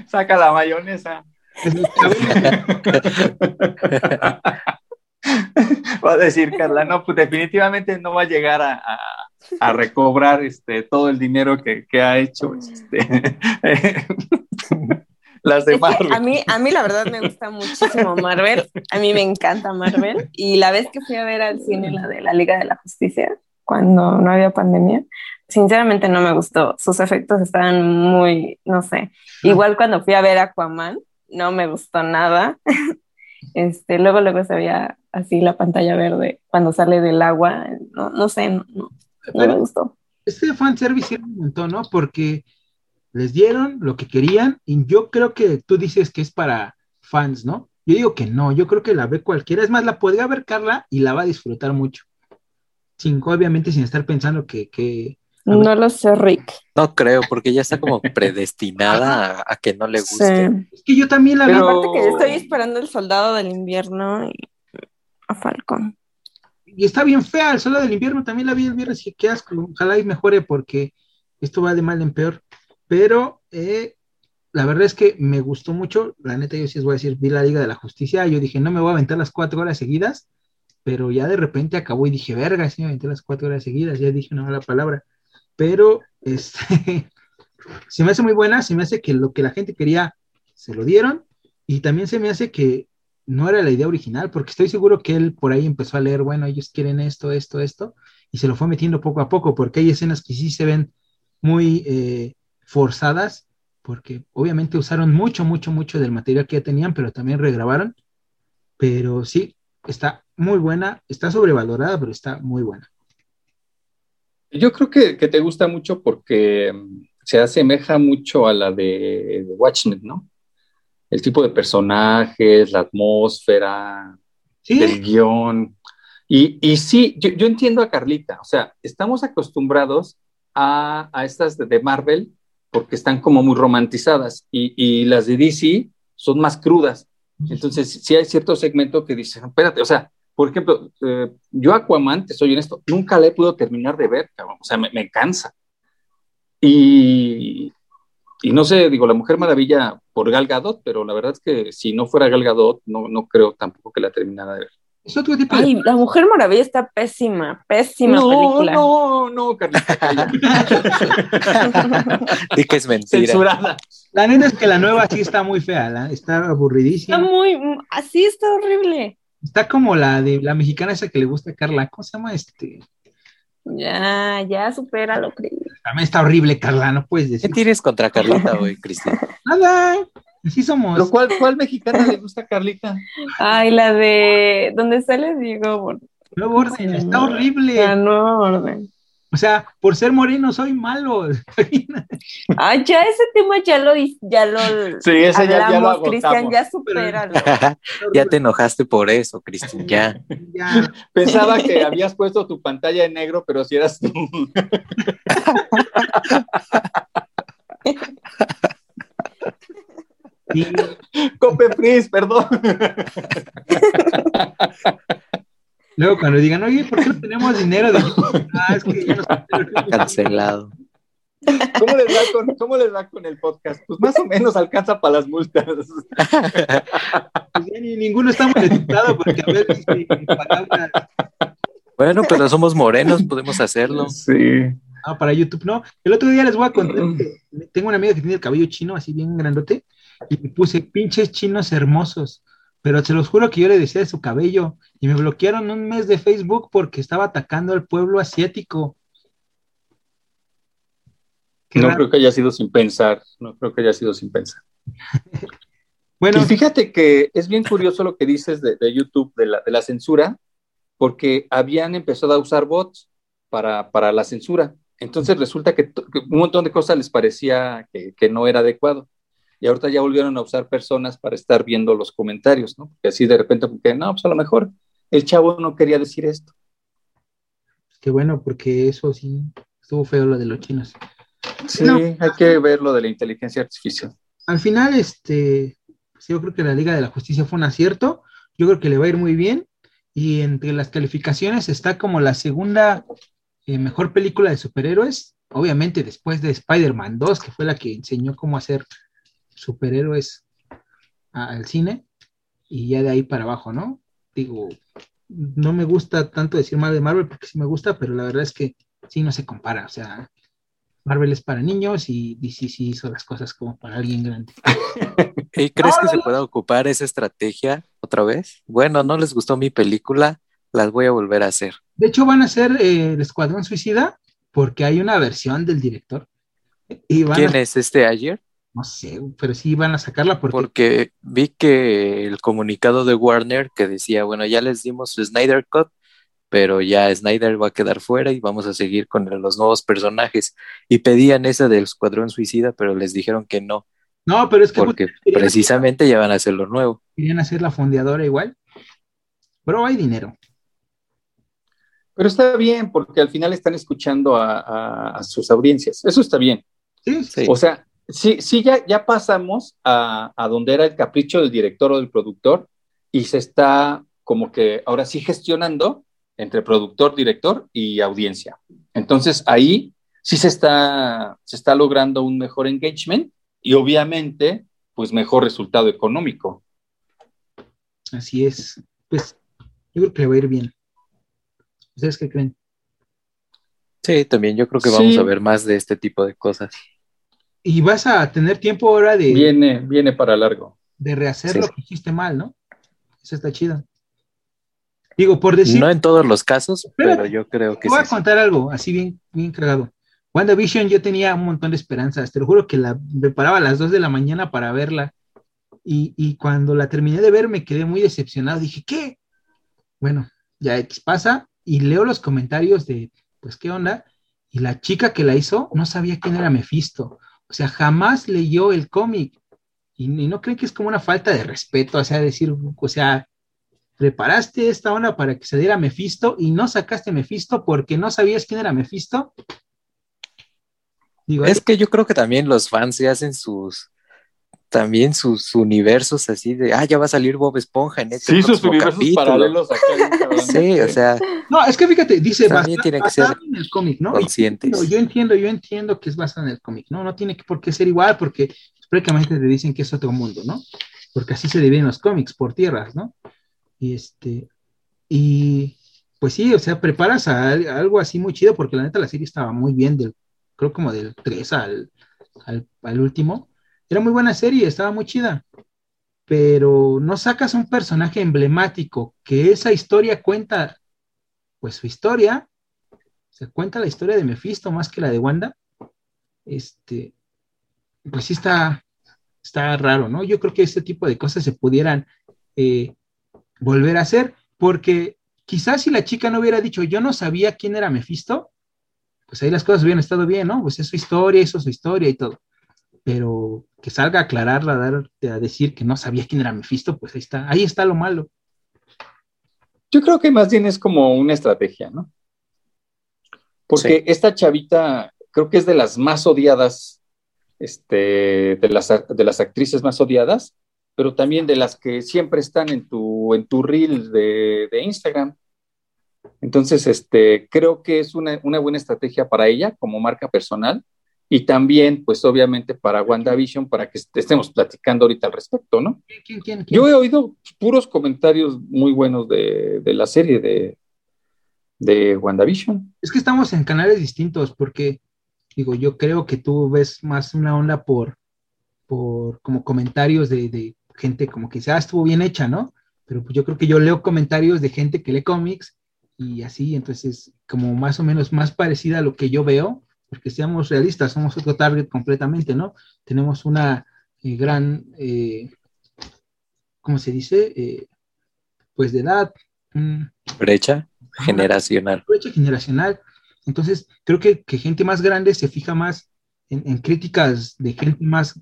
[0.06, 1.24] Saca la mayonesa.
[6.04, 9.27] Va a decir Carla, no, pues definitivamente no va a llegar a, a-
[9.60, 12.98] a recobrar este, todo el dinero que, que ha hecho este,
[15.42, 16.12] las de Marvel.
[16.12, 18.68] a mí, a mí la verdad me gusta muchísimo Marvel.
[18.90, 20.28] A mí me encanta Marvel.
[20.32, 22.76] Y la vez que fui a ver al cine la de la Liga de la
[22.76, 25.04] Justicia, cuando no había pandemia,
[25.48, 26.74] sinceramente no me gustó.
[26.78, 29.10] Sus efectos estaban muy, no sé.
[29.42, 32.58] Igual cuando fui a ver Aquaman, no me gustó nada.
[33.54, 37.66] Este, luego, luego se veía así la pantalla verde cuando sale del agua.
[37.92, 38.90] No, no sé, no,
[39.34, 39.96] me gustó.
[40.24, 41.82] este fanservice era un montón, ¿no?
[41.90, 42.44] Porque
[43.12, 47.44] les dieron lo que querían y yo creo que tú dices que es para fans,
[47.44, 47.68] ¿no?
[47.86, 49.62] Yo digo que no, yo creo que la ve cualquiera.
[49.62, 52.04] Es más, la podría ver Carla y la va a disfrutar mucho.
[52.98, 55.18] Sin, obviamente sin estar pensando que, que.
[55.46, 56.52] No lo sé, Rick.
[56.76, 60.06] No creo, porque ya está como predestinada a, a que no le Sí.
[60.18, 60.68] guste.
[60.72, 61.54] es que yo también la vi.
[61.54, 64.34] Pero- Aparte que yo estoy esperando el soldado del invierno y
[65.28, 65.96] a Falcon.
[66.78, 69.28] Y está bien fea, el solo del invierno también la vi el viernes y qué
[69.28, 69.68] asco.
[69.72, 70.94] Ojalá y mejore porque
[71.40, 72.44] esto va de mal en peor.
[72.86, 73.96] Pero eh,
[74.52, 76.14] la verdad es que me gustó mucho.
[76.22, 78.28] La neta, yo sí os voy a decir, vi la Liga de la Justicia.
[78.28, 80.28] Yo dije, no me voy a aventar las cuatro horas seguidas.
[80.84, 83.98] Pero ya de repente acabó y dije, verga, sí me aventé las cuatro horas seguidas.
[83.98, 85.02] Ya dije una mala palabra.
[85.56, 87.10] Pero este,
[87.88, 88.62] se me hace muy buena.
[88.62, 90.14] Se me hace que lo que la gente quería
[90.54, 91.24] se lo dieron.
[91.66, 92.87] Y también se me hace que
[93.28, 96.22] no era la idea original, porque estoy seguro que él por ahí empezó a leer,
[96.22, 97.94] bueno, ellos quieren esto, esto, esto,
[98.30, 100.94] y se lo fue metiendo poco a poco, porque hay escenas que sí se ven
[101.42, 103.46] muy eh, forzadas,
[103.82, 107.94] porque obviamente usaron mucho, mucho, mucho del material que ya tenían, pero también regrabaron.
[108.78, 109.54] Pero sí,
[109.86, 112.90] está muy buena, está sobrevalorada, pero está muy buena.
[114.50, 119.44] Yo creo que, que te gusta mucho porque mm, se asemeja mucho a la de,
[119.46, 120.26] de Watchmen, ¿no?
[121.10, 124.16] El tipo de personajes, la atmósfera,
[124.62, 125.76] Sí, del guion.
[126.28, 130.18] Y, y sí, yo, yo entiendo a Carlita, o sea, estamos acostumbrados
[130.54, 132.30] a, a estas de, de Marvel
[132.70, 137.08] porque están como muy romantizadas y, y las de DC son más crudas.
[137.48, 142.26] Entonces, sí hay cierto segmento que dice, espérate, o sea, por ejemplo, eh, yo Aquaman,
[142.26, 145.08] te soy honesto, nunca la he podido terminar de ver, cabrón, o sea, me, me
[145.08, 145.54] cansa.
[146.60, 147.72] Y,
[148.42, 151.72] y no sé, digo, la Mujer Maravilla por Gal Gadot, pero la verdad es que
[151.72, 154.70] si no fuera Gal Gadot, no, no creo tampoco que la terminara de ver.
[155.04, 155.62] es otro tipo de...
[155.64, 158.72] Ay, la Mujer Maravilla está pésima, pésima no, película.
[158.72, 159.98] no, no, Carlita.
[162.56, 163.26] Di que es mentira.
[163.26, 163.76] censurada.
[164.12, 167.18] La neta es que la nueva sí está muy fea, la- está Está aburridísima.
[167.18, 167.58] muy,
[167.90, 169.18] así está horrible.
[169.42, 171.86] Está como la de la mexicana esa que le gusta a Carla.
[171.88, 172.80] ¿Cómo se llama este?
[173.76, 175.52] Ya, ya, supéralo, Cris.
[175.84, 179.18] También está horrible, Carla, no puedes ¿Qué decir tienes contra Carlita hoy, Cristina?
[179.44, 179.96] nada.
[180.44, 180.98] Así somos.
[180.98, 182.96] ¿Lo cual, ¿Cuál mexicana le gusta a Carlita?
[183.38, 185.98] Ay, la de donde sale Diego.
[186.36, 187.96] Nuevo orden, está La horrible.
[187.96, 188.88] nueva orden.
[189.30, 191.28] O sea, por ser moreno soy malo.
[192.56, 194.58] Ay, ya ese tema ya lo, ya lo
[195.00, 197.34] Sí, ese ya, ya lo hablamos, Cristian, ya supéralo.
[198.14, 199.84] ya te enojaste por eso, Cristina.
[199.86, 200.20] Ya.
[200.54, 200.92] Ya.
[201.12, 204.12] Pensaba que habías puesto tu pantalla en negro, pero si eras tú.
[210.54, 210.64] Y
[211.38, 212.46] Copepris, perdón.
[215.98, 218.48] luego cuando digan, oye, ¿por qué no tenemos dinero de YouTube?
[218.54, 219.26] Ah, es que ya nos
[219.90, 220.70] Cancelado.
[221.78, 223.82] ¿Cómo les, va con, ¿Cómo les va con el podcast?
[223.86, 225.64] Pues más o menos alcanza para las multas.
[225.66, 225.88] Pues
[227.72, 229.84] ya ni ninguno está monetizado porque a veces.
[231.96, 234.08] Bueno, pero somos morenos, podemos hacerlo.
[234.08, 234.72] Sí.
[235.04, 235.82] Ah, para YouTube no.
[236.04, 237.40] El otro día les voy a contar que
[237.72, 239.84] tengo una amiga que tiene el cabello chino así bien grandote
[240.28, 242.42] y me puse pinches chinos hermosos.
[242.80, 245.88] Pero se los juro que yo le decía de su cabello y me bloquearon un
[245.88, 248.96] mes de Facebook porque estaba atacando al pueblo asiático.
[251.68, 251.98] Qué No raro.
[251.98, 253.22] creo que haya sido sin pensar.
[253.40, 254.62] No creo que haya sido sin pensar.
[256.20, 259.62] Bueno, Y fíjate que es bien curioso lo que dices de, de YouTube, de la,
[259.64, 260.36] de la censura,
[260.96, 263.08] porque habían empezado a usar bots
[263.48, 264.74] para, para la censura.
[264.98, 265.92] Entonces resulta que,
[266.28, 269.08] un montón de cosas les parecía que, que no era adecuado.
[269.60, 272.86] Y ahorita ya volvieron a usar personas para estar viendo los comentarios, ¿no?
[272.88, 274.70] Porque así de repente, porque no, pues a lo mejor
[275.10, 276.52] el chavo no quería decir esto.
[278.00, 279.42] qué bueno, porque eso sí
[279.82, 280.92] estuvo feo lo de los chinos.
[281.66, 281.96] Sí, No.
[281.96, 284.12] hay que ver lo de la inteligencia artificial.
[284.46, 285.76] Al final, este,
[286.12, 288.22] pues yo creo que la Liga de la Justicia fue un acierto.
[288.56, 289.66] Yo creo que le va a ir muy bien.
[290.14, 293.04] Y entre las calificaciones está como la segunda
[293.66, 295.36] eh, mejor película de superhéroes.
[295.50, 298.84] Obviamente después de Spider-Man 2, que fue la que enseñó cómo hacer
[299.60, 300.44] superhéroes
[301.32, 302.04] al cine.
[302.68, 304.00] Y ya de ahí para abajo, ¿no?
[304.34, 304.68] Digo,
[305.28, 308.42] no me gusta tanto decir mal de Marvel porque sí me gusta, pero la verdad
[308.42, 308.76] es que
[309.08, 309.86] sí no se compara.
[309.86, 310.30] O sea,
[311.04, 314.52] Marvel es para niños y DC sí hizo las cosas como para alguien grande.
[315.54, 318.62] ¿Y crees que se pueda ocupar esa estrategia otra vez?
[318.66, 320.40] Bueno, no les gustó mi película,
[320.72, 321.74] las voy a volver a hacer.
[321.96, 324.18] De hecho, van a hacer eh, el Escuadrón Suicida
[324.52, 326.26] porque hay una versión del director.
[327.08, 328.40] Y van ¿Quién a, es este ayer?
[328.78, 333.70] No sé, pero sí van a sacarla porque Porque vi que el comunicado de Warner
[333.74, 335.88] que decía, bueno, ya les dimos su Snyder Cut,
[336.48, 340.54] pero ya Snyder va a quedar fuera y vamos a seguir con los nuevos personajes.
[340.88, 343.86] Y pedían esa del Escuadrón Suicida, pero les dijeron que no,
[344.26, 347.02] no, pero es que porque precisamente ya van a hacer lo nuevo.
[347.16, 348.56] querían hacer la fondeadora igual.
[349.64, 350.34] Pero hay dinero.
[352.14, 356.04] Pero está bien, porque al final están escuchando a, a- a sus audiencias.
[356.04, 356.64] Eso está bien.
[357.04, 357.46] Sí, Sí.
[357.48, 361.92] O sea, sí, sí ya, ya pasamos a, a donde era el capricho del director
[361.92, 362.68] o del productor
[363.12, 366.04] y se está como que ahora sí gestionando
[366.36, 368.58] entre productor, director y audiencia.
[368.94, 369.92] Entonces ahí
[370.22, 373.32] sí se está, se está logrando un mejor engagement
[373.62, 376.62] y obviamente pues mejor resultado económico.
[378.12, 378.82] así es.
[379.08, 379.36] Pues
[379.94, 380.72] yo creo que le va a ir bien.
[381.96, 382.54] ¿Ustedes qué creen?
[384.02, 385.18] Sí, también yo creo que vamos Sí.
[385.18, 386.72] a ver más de este tipo de cosas.
[387.62, 390.78] Y vas a tener tiempo ahora de, Viene, viene para largo.
[390.96, 391.58] de rehacer Sí.
[391.60, 392.54] lo que hiciste mal, ¿no?
[393.22, 393.84] Eso está chido.
[395.16, 397.98] Digo, por decir, No en todos los casos, Espérate, pero yo creo que Te voy
[397.98, 399.90] a contar algo así bien, bien cagado.
[400.32, 403.60] WandaVision yo tenía un montón de esperanzas, te lo juro que la me paraba a
[403.60, 405.12] las 2 de la mañana para verla
[405.82, 409.18] y, y cuando la terminé de ver me quedé muy decepcionado, dije, ¿qué?
[409.98, 410.28] Bueno,
[410.60, 414.04] ya X pasa y leo los comentarios de, pues, ¿qué onda?
[414.50, 417.18] Y la chica que la hizo no sabía quién era Mephisto,
[417.48, 419.40] o sea, jamás leyó el cómic
[419.94, 422.88] y, y no creen que es como una falta de respeto, o sea, decir, o
[422.88, 423.26] sea,
[423.96, 428.46] preparaste esta onda para que se diera Mephisto y no sacaste Mephisto porque no sabías
[428.46, 429.34] quién era Mephisto.
[431.26, 433.90] Digo, Es que yo creo que también los fans se hacen sus
[434.68, 438.42] también sus universos así de, ah, ya va a salir Bob Esponja en este Sí,
[438.42, 439.14] sus universos capítulo.
[439.26, 439.80] paralelos acá.
[440.52, 441.18] Sí, o sea,
[441.50, 444.12] no, es que fíjate, dice También basa- tiene que ser en el cómic, ¿no?
[444.12, 444.70] Conscientes.
[444.70, 447.02] yo, yo entiendo, yo entiendo que es basado en el cómic, ¿no?
[447.02, 448.54] No tiene que por qué ser igual porque
[448.90, 450.60] prácticamente te dicen que es otro mundo, ¿no?
[451.14, 453.14] Porque así se dividen los cómics, por tierras, ¿no?
[453.78, 454.48] Y este,
[455.08, 455.76] y
[456.18, 458.98] pues sí, o sea, preparas a, al- a algo así muy chido porque la neta
[458.98, 460.14] la serie estaba muy bien, del,
[460.56, 461.90] creo como del 3 al,
[462.46, 463.48] al, al último.
[463.88, 465.44] Era muy buena serie, estaba muy chida.
[466.24, 470.76] Pero no sacas un personaje emblemático que esa historia cuenta,
[471.58, 472.48] pues su historia,
[473.30, 475.56] se cuenta la historia de Mephisto más que la de Wanda.
[476.44, 477.14] Este,
[478.10, 478.84] pues sí está,
[479.42, 480.22] está raro, ¿no?
[480.22, 482.06] Yo creo que este tipo de cosas se pudieran
[482.56, 482.94] eh,
[483.60, 485.16] volver a hacer, porque
[485.46, 488.50] quizás si la chica no hubiera dicho yo no sabía quién era Mephisto,
[489.26, 490.62] pues ahí las cosas hubieran estado bien, ¿no?
[490.62, 492.40] Pues es su historia, hizo su historia y todo.
[493.04, 496.98] Pero que salga a aclararla, a, dar, a decir que no sabía quién era Mephisto,
[496.98, 498.28] pues ahí está, ahí está lo malo.
[499.90, 502.10] Yo creo que más bien es como una estrategia, ¿no?
[503.66, 504.04] Porque Sí.
[504.06, 507.02] esta chavita creo que es de las más odiadas
[507.58, 510.56] este, de, las, de las actrices más odiadas,
[510.94, 515.36] pero también de las que siempre están en tu, en tu reel de, de Instagram.
[516.40, 520.84] Entonces, este, creo que es una, una, buena estrategia para ella como marca personal
[521.28, 526.02] y también, pues obviamente para WandaVision, para que estemos platicando ahorita al respecto, ¿no?
[526.06, 526.66] ¿Quién, quién, quién?
[526.68, 530.78] Yo he oído puros comentarios muy buenos de, de la serie de,
[531.78, 532.94] de WandaVision.
[533.02, 535.00] Es que estamos en canales distintos porque,
[535.54, 538.16] digo, yo creo que tú ves más una onda por,
[538.86, 542.72] por como comentarios de, de gente como que dice, ah, estuvo bien hecha, ¿no?
[543.04, 545.76] Pero pues yo creo que yo leo comentarios de gente que lee cómics
[546.16, 550.30] y así, entonces como más o menos más parecida a lo que yo veo, porque
[550.30, 552.74] seamos realistas, somos otro target completamente, ¿no?
[553.04, 553.84] Tenemos una
[554.22, 555.50] eh, gran, eh,
[556.80, 557.52] ¿cómo se dice?
[557.54, 557.86] Eh,
[558.74, 559.32] pues de edad.
[560.38, 562.04] Brecha generacional.
[562.06, 563.00] brecha generacional.
[563.44, 566.10] Entonces, creo que, que gente más grande se fija más
[566.48, 568.40] en, en críticas de gente más...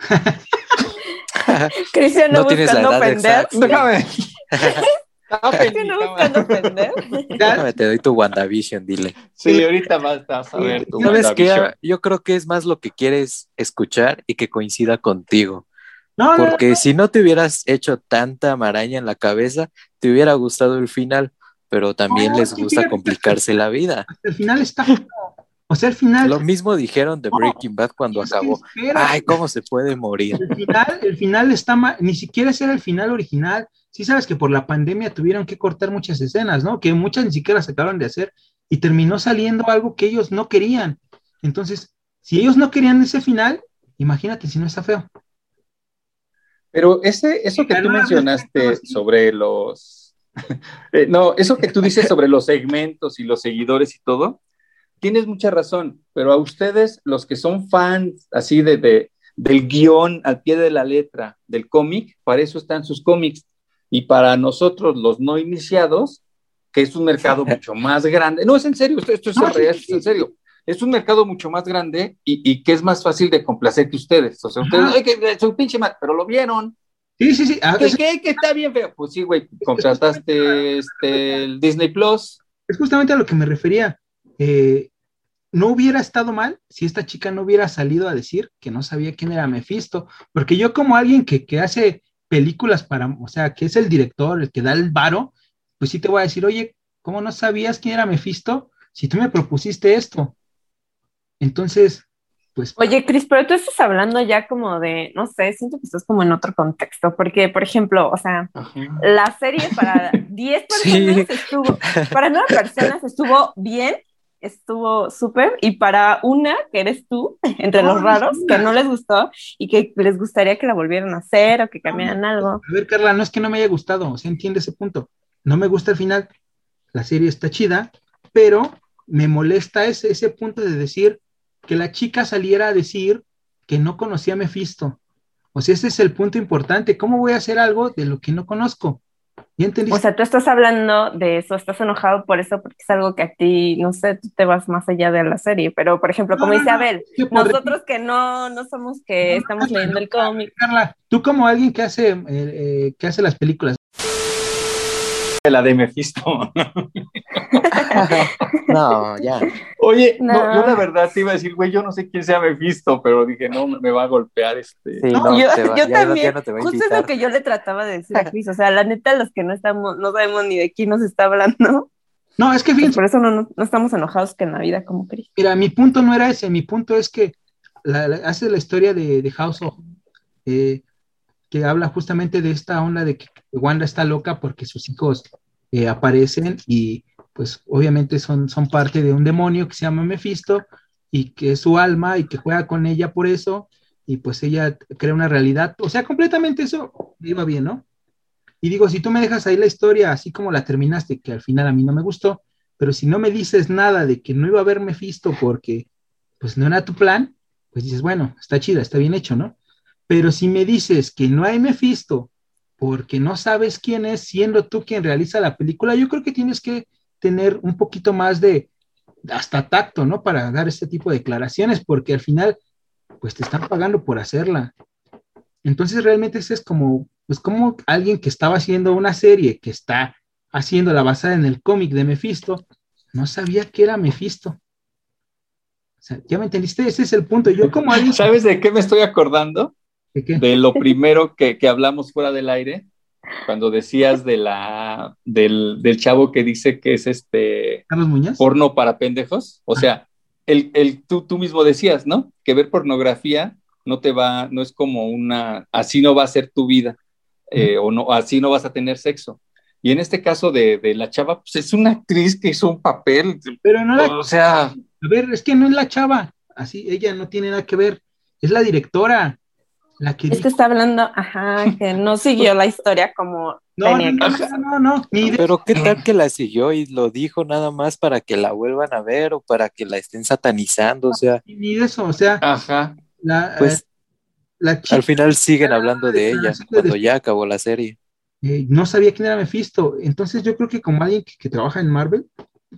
[1.92, 3.48] Cristian no, No tienes la buscando edad ofender.
[3.52, 4.06] Déjame.
[5.42, 6.92] No buscando ofender.
[7.28, 9.14] Déjame, te doy tu WandaVision, dile.
[9.34, 11.48] Sí, ahorita vas a ver tu ¿Sabes qué?
[11.48, 11.74] WandaVision.
[11.82, 15.66] Yo creo que es más lo que quieres escuchar y que coincida contigo.
[16.16, 19.68] No, no, Porque si no te hubieras hecho tanta maraña en la cabeza,
[19.98, 21.32] te hubiera gustado el final,
[21.68, 24.06] pero también No, les gusta complicarse la vida.
[24.08, 24.86] hasta el final está...
[25.66, 26.28] O sea, el final...
[26.28, 28.60] Lo mismo dijeron de No, Breaking Bad cuando acabó.
[28.94, 30.38] Ay, ¿cómo se puede morir?
[30.48, 33.66] El final, el final está mal, ni siquiera era el final original.
[33.94, 36.80] Sí sabes que por la pandemia tuvieron que cortar muchas escenas, ¿no?
[36.80, 38.32] Que muchas ni siquiera se acabaron de hacer
[38.68, 40.98] y terminó saliendo algo que ellos no querían.
[41.42, 43.62] Entonces, si ellos no querían ese final,
[43.96, 45.06] imagínate si no está feo.
[46.72, 50.00] Pero ese, eso que tú mencionaste sobre los...
[50.92, 54.40] Eh, no, eso que tú dices sobre los segmentos y los seguidores y todo,
[54.98, 60.20] tienes mucha razón, pero a ustedes, los que son fans así de, de- del guion
[60.24, 63.46] al pie de la letra del cómic, para eso están sus cómics.
[63.90, 66.22] Y para nosotros, los no iniciados,
[66.72, 69.48] que es un mercado mucho más grande, no es en serio, esto, esto es, No,
[69.48, 70.32] sí, sí, es en serio.
[70.66, 73.96] Es un mercado mucho más grande y, y que es más fácil de complacer que
[73.96, 74.42] ustedes.
[74.44, 74.84] O sea, ustedes.
[74.94, 76.74] "Ay, que su pinche madre", pero lo vieron.
[77.18, 77.58] Sí, sí, sí.
[77.62, 78.92] Ah, ¿Qué, es, qué, que está bien feo?
[78.96, 82.40] Pues sí, güey, contrataste este, el Disney Plus.
[82.66, 84.00] es justamente a lo que me refería.
[84.38, 84.88] Eh,
[85.52, 89.14] no hubiera estado mal si esta chica no hubiera salido a decir que no sabía
[89.14, 92.02] quién era Mephisto, porque yo como alguien que, que hace
[92.34, 95.32] películas para, o sea, que es el director, el que da el varo,
[95.78, 99.18] pues sí te voy a decir, oye, ¿cómo no sabías quién era Mephisto si tú
[99.18, 100.34] me propusiste esto?
[101.38, 102.04] Entonces,
[102.54, 106.04] pues, Oye, Cris, pero tú estás hablando ya como de, no sé, siento que estás
[106.04, 108.50] como en otro contexto, porque, por ejemplo, o sea,
[109.02, 111.26] la serie para 10 personas Sí.
[111.28, 111.78] estuvo,
[112.12, 113.94] para 9 personas estuvo bien,
[114.44, 119.30] estuvo súper, y para una, que eres tú, entre los raros, que no les gustó
[119.58, 122.48] y que les gustaría que la volvieran a hacer o que cambiaran algo.
[122.48, 125.10] a ver, Carla, no es que no me haya gustado, o sea, entiende ese punto.
[125.42, 126.28] No me gusta el final,
[126.92, 127.90] la serie está chida,
[128.32, 128.70] pero
[129.06, 131.20] me molesta ese, ese punto de decir
[131.66, 133.22] que la chica saliera a decir
[133.66, 135.00] que no conocía a Mephisto.
[135.52, 136.98] O sea, ese es el punto importante.
[136.98, 139.00] ¿Cómo voy a hacer algo de lo que no conozco?
[139.56, 139.96] ¿Ya entendiste?
[139.96, 143.22] O sea, tú estás hablando de eso, estás enojado por eso, porque es algo que
[143.22, 146.36] a ti, no sé, tú te vas más allá de la serie, pero, por ejemplo,
[146.36, 150.52] como No, dice no, Abel, nosotros que no, no somos que estamos leyendo el cómic,
[150.56, 153.76] Carla, tú como alguien que hace, eh, eh, que hace las películas,
[155.50, 156.22] La de Mephisto.
[158.68, 159.40] No, ya.
[159.78, 160.32] Oye, no.
[160.32, 160.54] No.
[160.54, 163.24] yo la verdad te iba a decir, güey, yo no sé quién sea Mephisto, pero
[163.26, 165.00] dije, no, me va a golpear este.
[165.00, 168.16] Sí, No, no, yo, va- también, justo es lo que yo le trataba de decir
[168.16, 170.88] a Cris, o sea, la neta, los que no estamos, no sabemos ni de quién
[170.88, 171.90] nos está hablando,
[172.36, 174.58] no, es que pues fíjense, por eso no, no, no estamos enojados que en la
[174.58, 175.30] vida como Cris.
[175.36, 177.32] Mira, mi punto no era ese, mi punto es que
[177.84, 179.74] la- la- hace la historia de, de House of,
[180.46, 180.82] eh,
[181.50, 185.22] que habla justamente de esta onda de que Wanda está loca porque sus hijos
[185.70, 190.64] eh, aparecen y pues obviamente son, son parte de un demonio que se llama Mephisto
[191.10, 193.68] y que es su alma y que juega con ella por eso
[194.06, 197.86] y pues ella crea una realidad, o sea, completamente eso iba bien, ¿no?
[198.60, 201.42] Y digo, si tú me dejas ahí la historia así como la terminaste, que al
[201.42, 202.42] final a mí no me gustó,
[202.76, 205.88] pero si no me dices nada de que no iba a haber Mephisto porque
[206.38, 207.34] pues no era tu plan,
[207.70, 209.56] pues dices, bueno, está chida, está bien hecho, ¿no?
[210.06, 212.30] Pero si me dices que no hay Mephisto
[212.76, 216.60] porque no sabes quién es, siendo tú quien realiza la película, yo creo que tienes
[216.60, 216.86] que
[217.18, 218.68] tener un poquito más de
[219.30, 220.22] hasta tacto, ¿no?
[220.22, 222.58] Para dar este tipo de declaraciones, porque al final,
[223.20, 224.74] pues te están pagando por hacerla.
[225.62, 230.16] Entonces realmente ese es como, pues como alguien que estaba haciendo una serie que está
[230.52, 232.66] haciendo la basada en el cómic de Mephisto,
[233.12, 234.60] no sabía que era Mephisto.
[235.98, 236.86] sea, ¿ya me entendiste?
[236.86, 237.50] Ese es el punto.
[237.50, 238.12] Yo como alguien...
[238.12, 239.74] ¿Sabes de qué me estoy acordando?
[240.14, 242.86] ¿De lo primero que, que hablamos fuera del aire,
[243.46, 248.38] cuando decías de la, del, del chavo que dice que es este Carlos Muñoz.
[248.38, 249.62] porno para pendejos.
[249.64, 250.08] O sea,
[250.46, 252.32] el, el, tú, tú mismo decías, ¿no?
[252.44, 256.50] Que ver pornografía no te va, no es como una, así no va a ser
[256.54, 256.96] tu vida,
[257.50, 259.40] eh, o no, así no vas a tener sexo.
[259.82, 262.80] Y en este caso de, de la chava, pues es una actriz que hizo un
[262.80, 264.18] papel, Pero no la...
[264.18, 266.32] o sea, A ver, es que no es la chava.
[266.56, 268.00] Así, ella no tiene nada que ver.
[268.40, 269.38] Es la directora.
[269.98, 272.16] La que Es que dijo- está hablando, ajá, que no
[272.52, 274.48] siguió la historia como No, tenía no, que.
[274.48, 277.70] no, no, no, ni de- Pero qué tal que la siguió y lo dijo nada
[277.70, 281.42] más para que la vuelvan a ver o para que la estén satanizando, o sea,
[281.46, 282.04] ni de eso.
[282.04, 282.96] O sea, ajá.
[283.22, 283.84] la, pues eh,
[284.58, 287.98] la chica al final siguen hablando de ella cuando ya acabó la serie.
[288.42, 289.96] eh, no sabía quién era Mephisto.
[290.00, 292.26] Entonces yo creo que como alguien que, que trabaja en Marvel,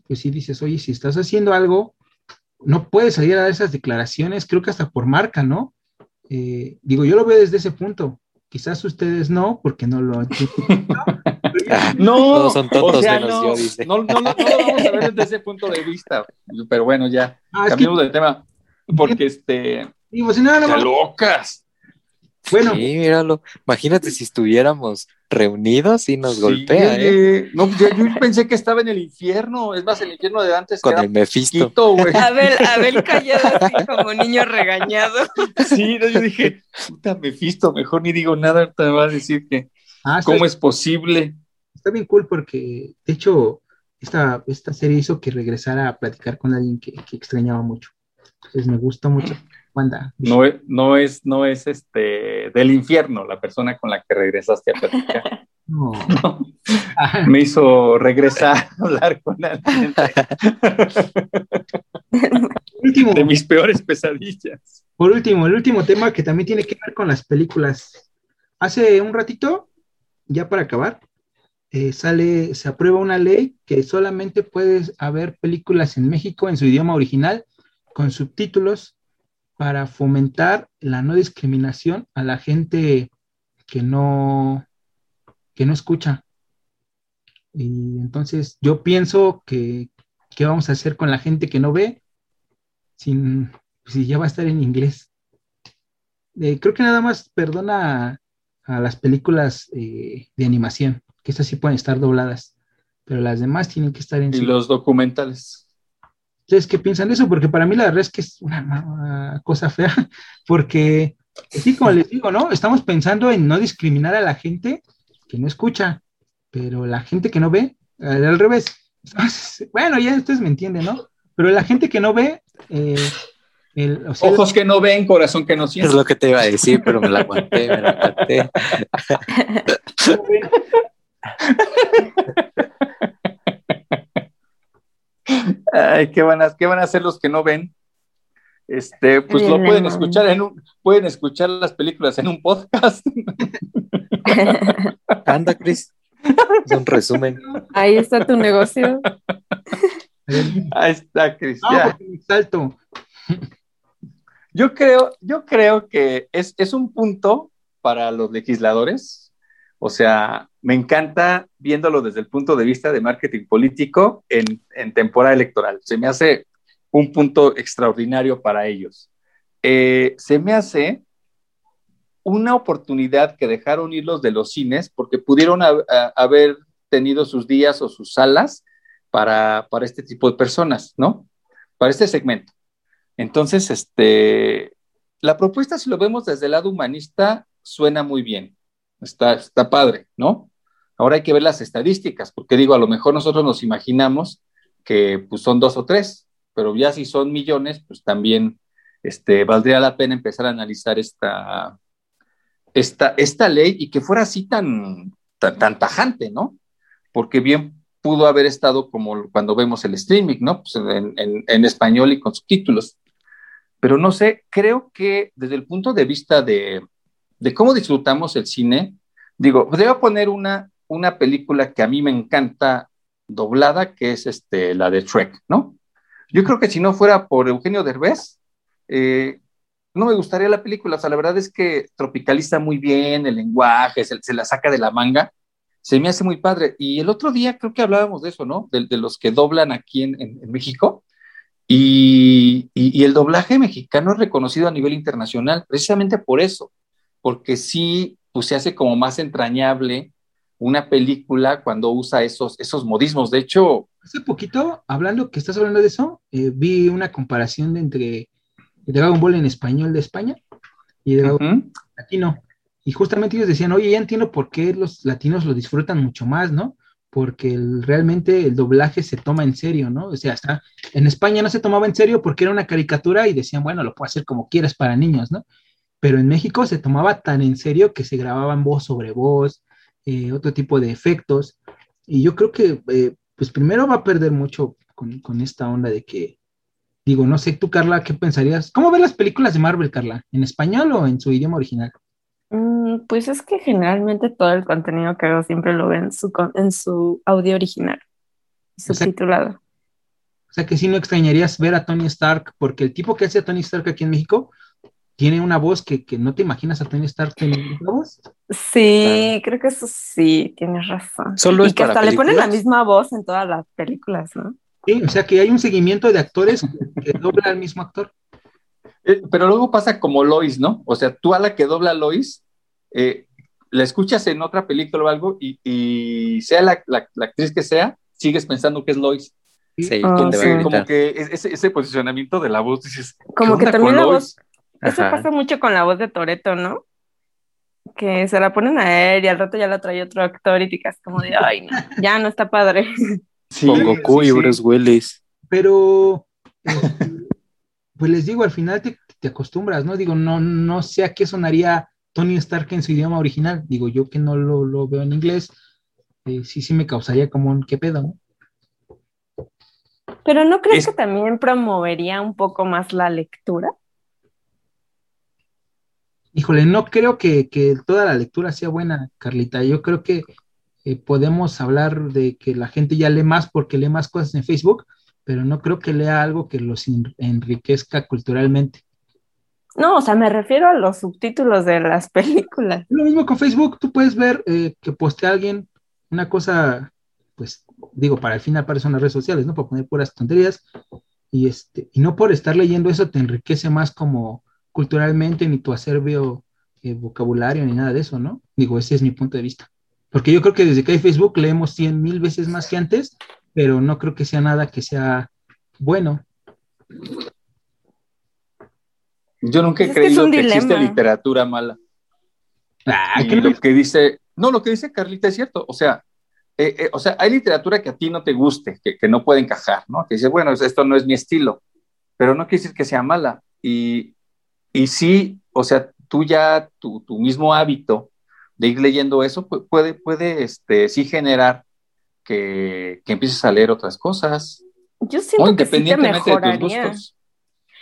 [0.07, 1.95] pues sí dices, oye, si estás haciendo algo,
[2.61, 5.73] no puedes salir a dar esas declaraciones, creo que hasta por marca, ¿no?
[6.31, 8.19] Eh, digo, yo lo veo desde ese punto.
[8.49, 10.87] Quizás ustedes no, porque no lo entienden.
[11.71, 13.87] Ah, No, Todos son tontos o sea, menos no, yo, dice.
[13.87, 16.25] No, no, no, no lo vamos a ver desde ese punto de vista.
[16.69, 18.45] Pero bueno, ya, Ah, que, cambiemos de tema.
[18.97, 21.66] Porque este, digo, si no, no, locas.
[22.51, 23.43] Bueno, Sí, míralo.
[23.67, 27.51] Imagínate si estuviéramos reunidos y nos Sí, golpea, ¿eh?
[27.55, 29.75] No, yo, yo pensé que estaba en el infierno.
[29.75, 32.15] Es más, el infierno de antes Con el güey.
[32.15, 35.27] Abel, Abel callado así como niño regañado.
[35.69, 39.71] Sí, no, yo dije, puta Mephisto, mejor ni digo nada, te va a decir que,
[40.05, 41.35] ah, ¿cómo es posible?
[41.87, 43.63] está bien cool porque, de hecho,
[44.01, 47.91] esta, esta serie hizo que regresara a platicar con alguien que, que extrañaba mucho.
[48.43, 49.37] Entonces me gusta mucho.
[49.77, 50.15] Wanda.
[50.19, 54.73] No es, no es, no es este del infierno la persona con la que regresaste
[54.73, 55.47] a platicar.
[55.69, 55.91] No.
[56.23, 56.47] No,
[57.27, 59.95] me hizo regresar a hablar con alguien
[63.15, 64.85] de mis peores pesadillas.
[64.95, 68.13] por último, el último tema que también tiene que ver con las películas.
[68.61, 69.69] Hace un ratito,
[70.27, 71.01] ya para acabar,
[71.73, 76.65] eh, sale, se aprueba una ley que solamente puedes haber películas en México en su
[76.65, 77.45] idioma original
[77.93, 78.97] con subtítulos
[79.57, 83.11] para fomentar la no discriminación a la gente
[83.67, 84.67] que no,
[85.55, 86.25] que no escucha.
[87.53, 89.89] Y entonces yo pienso que,
[90.37, 92.03] ¿qué vamos a hacer con la gente que no ve?
[92.97, 93.51] Sin,
[93.87, 95.11] si ya va a estar en inglés.
[96.39, 98.21] Eh, creo que nada más perdona a,
[98.77, 102.57] a las películas eh, de animación, que estas sí pueden estar dobladas,
[103.05, 105.66] pero las demás tienen que estar en Y los documentales.
[106.47, 107.29] ¿Ustedes qué piensan de eso?
[107.29, 109.93] Porque para mí la verdad es que es una, una cosa fea,
[110.47, 111.17] porque
[111.51, 112.53] sí, como les digo, ¿no?
[112.53, 114.85] Estamos pensando en no discriminar a la gente
[115.29, 116.03] que no escucha,
[116.53, 118.67] pero la gente que no ve, al revés.
[119.03, 121.09] Entonces, bueno, ya ustedes me entienden, ¿no?
[121.35, 122.95] Pero la gente que no ve, eh,
[123.75, 125.95] el, o sea, Ojos que no ven, corazón que no Es siente.
[125.95, 128.51] lo que te iba a decir, pero me la aguanté, me la aguanté.
[135.73, 137.75] Ay, ¿qué van, a, ¿qué van a hacer los que no ven?
[138.69, 143.07] Este, pues lo pueden escuchar en un, pueden escuchar las películas en un podcast.
[145.27, 145.93] Anda, Chris.
[146.65, 147.41] Es un resumen.
[147.73, 149.01] Ahí está tu negocio.
[150.73, 151.61] Ahí está, Cris.
[152.01, 152.77] me salto.
[154.53, 159.26] Yo creo, yo creo que es, es un punto para los legisladores.
[159.87, 164.93] O sea, me encanta viéndolo desde el punto de vista de marketing político en, en
[164.93, 165.79] temporada electoral.
[165.85, 166.49] Se me hace
[166.91, 169.09] un punto extraordinario para ellos.
[169.63, 171.05] Eh, se me hace
[172.25, 175.61] una oportunidad que dejaron ir los de los cines porque pudieron
[176.17, 176.57] haber
[176.89, 178.65] tenido sus días o sus salas
[179.13, 181.29] para, para este tipo de personas, ¿no?
[181.79, 182.53] Para este segmento.
[183.17, 184.73] Entonces, este,
[185.21, 188.56] la propuesta, si lo vemos desde el lado humanista, suena muy bien.
[189.01, 190.51] Está, está padre, ¿no?
[190.97, 194.43] Ahora hay que ver las estadísticas, porque digo, a lo mejor nosotros nos imaginamos
[194.85, 198.59] que pues, son dos o tres, pero ya si son millones, pues también
[199.03, 201.79] este, valdría la pena empezar a analizar esta,
[202.73, 206.57] esta, esta ley y que fuera así tan, tan, tan tajante, ¿no?
[207.13, 210.63] Porque bien pudo haber estado como cuando vemos el streaming, ¿no?
[210.63, 212.97] Pues en, en, español y con subtítulos.
[213.81, 216.83] Pero no sé, creo que desde el punto de vista de,
[217.39, 218.95] de cómo disfrutamos el cine,
[219.37, 222.89] digo, voy a poner una, una película que a mí me encanta
[223.29, 225.77] doblada, que es este, la de Shrek, ¿no?
[226.33, 228.39] Yo creo que si no fuera por Eugenio Derbez,
[228.89, 229.41] eh,
[229.97, 230.97] no me gustaría la película.
[230.97, 234.79] O sea, la verdad es que tropicaliza muy bien el lenguaje, se, la saca de
[234.79, 235.33] la manga.
[235.81, 236.75] Se me hace muy padre.
[236.79, 238.69] Y el otro día creo que hablábamos de eso, ¿no?
[238.71, 241.05] De, los que doblan aquí en, México.
[241.69, 246.73] Y, el doblaje mexicano es reconocido a nivel internacional, precisamente por eso,
[247.27, 250.13] porque sí, pues se hace como más entrañable
[250.59, 253.33] una película cuando usa esos, esos modismos.
[253.33, 253.89] De hecho...
[254.01, 258.29] Hace poquito, hablando que estás hablando de eso, eh, vi una comparación de entre
[258.77, 260.37] Dragon Ball en español de España
[261.03, 261.73] y Dragon Ball uh -huh.
[261.97, 262.37] latino.
[262.85, 266.53] Y justamente ellos decían, oye, ya entiendo por qué los latinos lo disfrutan mucho más,
[266.53, 266.77] ¿no?
[267.11, 270.11] Porque el, realmente el doblaje se toma en serio, ¿no?
[270.11, 270.63] O sea, hasta
[270.93, 273.97] en España no se tomaba en serio porque era una caricatura y decían, bueno, lo
[273.97, 275.45] puedo hacer como quieras para niños, ¿no?
[276.01, 279.65] Pero en México se tomaba tan en serio que se grababan voz sobre voz,
[280.05, 281.59] eh, otro tipo de efectos.
[282.07, 285.91] Y yo creo que, eh, pues primero va a perder mucho con, con, esta onda
[285.91, 286.39] de que,
[287.05, 288.71] digo, no sé, tú, Carla, ¿qué pensarías?
[288.71, 290.23] ¿Cómo ves las películas de Marvel, Carla?
[290.33, 291.93] ¿En español o en su idioma original?
[292.51, 296.33] Mm, pues es que generalmente todo el contenido que veo siempre lo veo en su,
[296.55, 298.01] en su audio original,
[298.77, 299.47] subtitulado.
[299.47, 299.61] O sea,
[300.51, 303.41] o sea que sí no extrañarías ver a Tony Stark, porque el tipo que hace
[303.41, 304.51] a Tony Stark aquí en México
[305.17, 308.21] tiene una voz que, que no te imaginas a Tony Stark teniendo voz.
[308.51, 311.37] Sí, creo que eso sí, tienes razón.
[311.39, 314.31] Solo y es que para hasta le ponen la misma voz en todas las películas,
[314.35, 314.55] ¿no?
[314.87, 316.65] Sí, o sea que hay un seguimiento de actores
[317.03, 318.13] que dobla al mismo actor.
[319.05, 320.83] Eh, pero luego pasa como Lois, ¿no?
[320.85, 322.45] O sea, tú a la que dobla Lois,
[322.93, 323.27] eh,
[323.71, 327.63] la escuchas en otra película o algo y, y sea la, la, la, actriz que
[327.63, 329.35] sea, sigues pensando que es Lois.
[329.79, 330.49] Sí, Oh, como, te va sí.
[330.49, 330.87] a que, como gritar.
[330.87, 334.15] que ese, ese posicionamiento de la voz, dices, ¿qué Como que también la Lois?
[334.15, 334.37] voz,
[334.83, 335.11] eso Ajá.
[335.17, 336.85] pasa mucho con la voz de Toreto, ¿no?
[337.97, 340.69] Que se la ponen a él y al rato ya la trae otro actor y
[340.69, 342.87] te quedas como de, ay, no, ya no está padre.
[343.49, 344.39] Sí, Con Goku sí, y sí.
[344.39, 345.25] Bruce Willis.
[345.49, 346.27] Pero,
[346.65, 347.13] este,
[347.97, 349.97] pues les digo, al final te, te acostumbras, ¿no?
[349.97, 353.63] Digo, no, no sé a qué sonaría Tony Stark en su idioma original.
[353.67, 355.49] Digo, yo que no lo, lo veo en inglés,
[356.25, 359.37] eh, sí, sí me causaría como un qué pedo, ¿no?
[360.25, 363.71] Pero ¿no crees Es- que también promovería un poco más la lectura?
[366.37, 369.65] Híjole, no creo que, que toda la lectura sea buena, Carlita.
[369.65, 370.23] Yo creo que
[370.85, 374.45] eh, podemos hablar de que la gente ya lee más porque lee más cosas en
[374.45, 374.85] Facebook,
[375.25, 378.83] pero no creo que lea algo que los en- enriquezca culturalmente.
[379.77, 382.85] No, o sea, me refiero a los subtítulos de las películas.
[382.91, 385.67] Lo mismo con Facebook, tú puedes ver eh, que postea alguien
[386.11, 386.93] una cosa,
[387.35, 389.55] pues digo, para el final aparecen las redes sociales, ¿no?
[389.55, 390.63] Para poner puras tonterías.
[391.31, 394.45] Y, este, y no por estar leyendo eso te enriquece más como
[394.77, 396.45] culturalmente, ni tu acervio
[396.83, 398.43] eh, vocabulario, ni nada de eso, ¿no?
[398.57, 399.71] Digo, ese es mi punto de vista.
[400.11, 403.17] Porque yo creo que desde que hay Facebook leemos cien mil veces más que antes,
[403.55, 405.31] pero no creo que sea nada que sea
[405.79, 406.23] bueno.
[409.41, 411.79] Yo nunca he Es que es creído un que, existe literatura mala.
[412.85, 415.65] Ah, Y que lo que dice, no, lo que dice Carlita es cierto.
[415.67, 416.05] O sea,
[416.59, 419.25] eh, eh, o sea, hay literatura que a ti no te guste, que, que no
[419.25, 420.05] puede encajar, ¿no?
[420.07, 421.63] Que dice, bueno, esto no es mi estilo,
[422.19, 423.41] pero no quiere decir que sea mala.
[423.63, 424.16] Y,
[424.83, 428.11] y sí, o sea, tú ya, tu, tu mismo hábito
[428.57, 431.65] de ir leyendo eso pu- puede, puede este, sí generar
[432.25, 434.63] que, que empieces a leer otras cosas,
[435.01, 435.25] Yo ¿no?
[435.25, 436.83] siento que sí te independientemente de tus mejoraría.
[436.89, 437.17] gustos.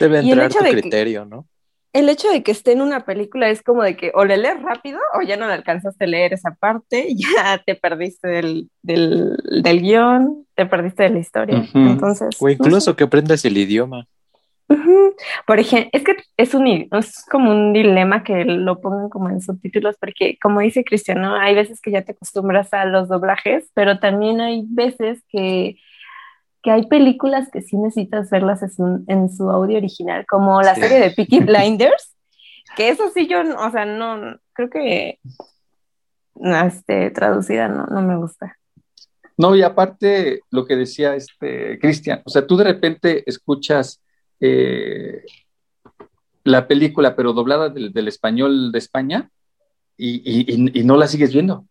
[0.00, 1.46] Debe Y el entrar hecho tu de que- criterio, ¿no?
[1.92, 4.60] El hecho de que esté en una película es como de que o le lees
[4.60, 9.36] rápido o ya no le alcanzaste a leer esa parte, ya te perdiste del, del,
[9.62, 11.64] del guion, te perdiste de la historia.
[11.72, 12.96] Entonces, O no incluso sé.
[12.96, 14.08] que aprendas el idioma.
[15.46, 19.40] Por ejemplo, es que es un es como un dilema que lo pongan como en
[19.40, 23.98] subtítulos, porque como dice Cristiano, hay veces que ya te acostumbras a los doblajes, pero
[23.98, 25.76] también hay veces que,
[26.62, 30.74] que hay películas que sí necesitas verlas en su, en su audio original, como la
[30.74, 30.80] Sí.
[30.80, 32.14] serie de Peaky Blinders,
[32.76, 35.18] que eso sí yo, o sea, no, creo que
[36.34, 38.56] no, este, traducida no, no me gusta.
[39.36, 44.00] No, y aparte lo que decía este Cristian, o sea, tú de repente escuchas
[44.46, 45.24] eh,
[46.44, 49.30] la película, pero doblada del, del español de España,
[49.96, 51.64] y, y- y- y no la sigues viendo.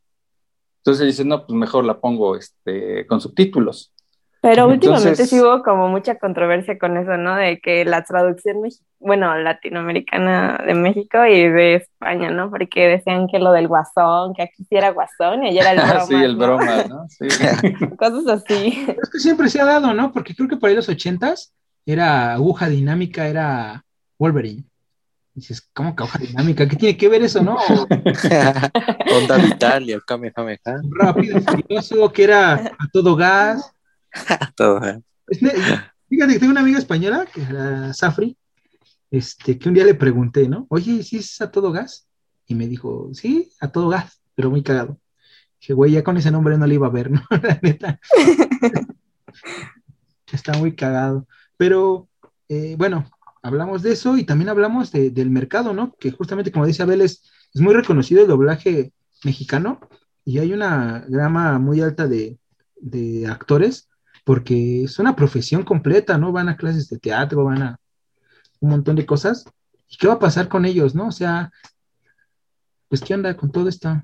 [0.77, 3.91] Entonces dices, no, pues mejor la pongo este, con subtítulos.
[4.41, 7.35] Pero últimamente Entonces- sí hubo como mucha controversia con eso, ¿no?
[7.37, 8.57] De que la traducción,
[8.99, 12.49] bueno, latinoamericana de México y de España, ¿no?
[12.49, 15.77] Porque decían que lo del guasón, que aquí sí era guasón y allá era el
[15.89, 16.05] broma.
[16.07, 17.07] sí, el broma, ¿no?
[17.07, 17.27] Sí.
[17.97, 18.85] Cosas así.
[19.01, 20.11] Es que siempre se ha dado, ¿no?
[20.11, 21.53] Porque creo que por ahí los ochentas
[21.85, 23.83] era aguja dinámica, era
[24.19, 24.63] Wolverine.
[25.35, 26.67] Dices, ¿cómo que aguja dinámica?
[26.67, 27.55] ¿Qué tiene que ver eso, no?
[29.17, 30.59] Onda vital y el Kamehameha.
[30.91, 33.71] rápido y furioso, que era a todo gas.
[34.55, 35.01] Todo, ¿eh?
[35.27, 35.51] Es ne-
[36.07, 38.37] Fíjate que tengo una amiga española, que era Safri,
[39.09, 40.67] este, que un día le pregunté, ¿no?
[40.69, 42.07] Oye, ¿sí es a todo gas?
[42.45, 44.99] Y me dijo, sí, a todo gas, pero muy cagado.
[45.59, 47.21] Dije, güey, ya con ese nombre no le iba a ver, ¿no?
[47.41, 47.99] La neta.
[50.31, 51.27] Está muy cagado.
[51.57, 52.09] Pero
[52.49, 53.09] eh, bueno,
[53.41, 55.95] hablamos de eso y también hablamos del mercado, ¿no?
[55.99, 58.93] Que justamente como dice Abel, es, es muy reconocido el doblaje
[59.23, 59.79] mexicano
[60.25, 62.37] y hay una grama muy alta de,
[62.77, 63.89] de actores
[64.23, 66.31] porque es una profesión completa, ¿no?
[66.31, 67.79] Van a clases de teatro, van a
[68.59, 69.45] un montón de cosas.
[69.89, 71.07] ¿Y qué va a pasar con ellos, no?
[71.07, 71.51] O sea,
[72.87, 74.03] pues, ¿qué onda con todo esto?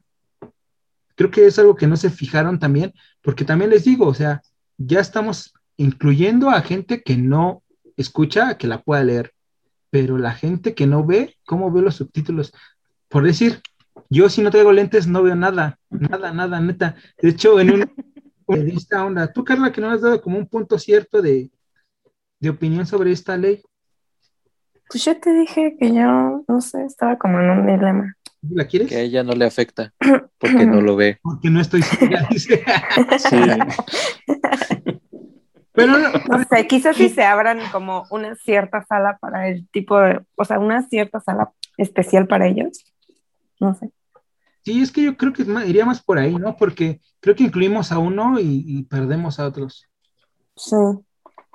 [1.16, 4.42] Creo que es algo que no se fijaron también, porque también les digo, o sea,
[4.78, 7.64] ya estamos incluyendo a gente que no
[7.96, 9.32] escucha, que la pueda leer,
[9.90, 12.54] pero la gente que no ve, ¿cómo ve los subtítulos?
[13.08, 13.62] Por decir,
[14.10, 16.98] yo si no traigo lentes no veo nada, nada, nada, neta.
[17.22, 17.92] De hecho, en un
[18.48, 21.50] de esta onda, tú Carla, que no has dado como un punto cierto de,
[22.42, 23.64] de opinión sobre esta ley.
[24.90, 28.18] Pues yo te dije que yo, no sé, estaba como en un dilema.
[28.42, 28.90] ¿La quieres?
[28.90, 29.94] Que a ella no le afecta
[30.40, 31.20] porque no lo ve.
[31.22, 32.66] Porque no estoy segura, dice.
[33.18, 33.38] Sí.
[35.80, 40.00] Pero no, No sé, quizás si se abran como una cierta sala para el tipo
[40.00, 42.84] de, o sea, una cierta sala especial para ellos.
[43.60, 43.92] No sé.
[44.64, 46.56] sí, es que yo creo que iría más por ahí, ¿no?
[46.56, 49.86] Porque creo que incluimos a uno y, y perdemos a otros.
[50.56, 50.76] Sí.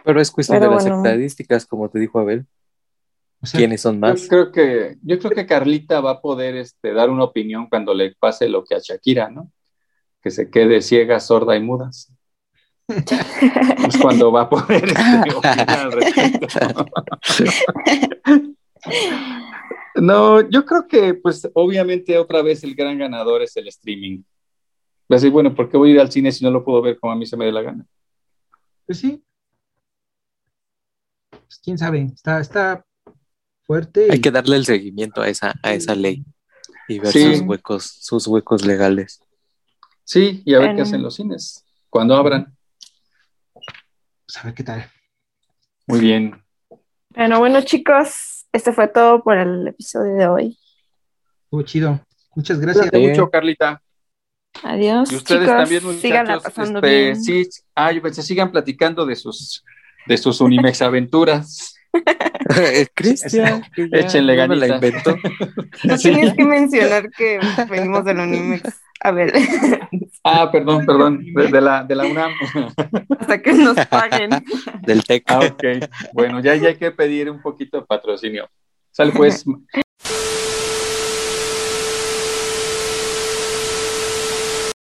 [0.04, 2.46] Pero es cuestión Pero de las estadísticas, como te dijo Abel.
[3.40, 4.22] O sea, ¿Quiénes son más?
[4.22, 7.92] Yo creo que, yo creo que Carlita va a poder este, dar una opinión cuando
[7.92, 9.50] le pase lo que a Shakira, ¿no?
[10.22, 12.13] Que se quede ciega, sorda y mudas.
[12.88, 16.46] Es cuando va a poder este, opinar al respecto.
[19.96, 24.18] No, yo creo que, pues, obviamente, otra vez el gran ganador es el streaming.
[25.02, 26.82] Va a decir, bueno, ¿por qué voy a ir al cine si no lo puedo
[26.82, 27.86] ver como a mí se me dé la gana?
[28.86, 29.22] Pues sí.
[31.30, 32.84] Pues quién sabe, está, está
[33.62, 34.08] fuerte.
[34.10, 36.24] Hay que darle el seguimiento a esa, a esa ley
[36.88, 37.36] y ver Sí.
[37.36, 39.20] sus huecos, sus huecos legales.
[40.02, 40.82] Sí, y a ver qué Bueno.
[40.88, 42.53] hacen los cines cuando abran.
[44.34, 44.90] Pues, a ver qué tal.
[45.86, 46.42] Muy bien.
[47.10, 50.58] Bueno, bueno, chicos, este fue todo por el episodio de hoy.
[51.44, 52.00] Estuvo chido.
[52.34, 52.90] Muchas gracias.
[52.90, 53.80] Cuídate mucho, Carlita.
[54.62, 55.12] Adiós.
[55.12, 56.02] Y ustedes chicos, también, muchachos.
[56.02, 57.22] síganla pasando este, bien.
[57.22, 59.64] Sí, ah, yo pensé, sigan platicando de sus,
[60.06, 61.76] de sus Unimex aventuras.
[62.94, 65.16] Cristian, Échenle no me la inventó.
[65.84, 67.38] No tienes que mencionar que
[67.70, 68.80] venimos del Unimex.
[69.00, 69.32] A ver,
[70.26, 72.32] Ah, perdón, perdón, de, de la, de la UNAM.
[73.20, 74.30] hasta que nos paguen.
[74.80, 75.24] Del TEC.
[75.26, 75.64] Ah, ok.
[76.14, 78.48] Bueno, ya, ya hay que pedir un poquito de patrocinio.
[78.90, 79.44] Sale pues,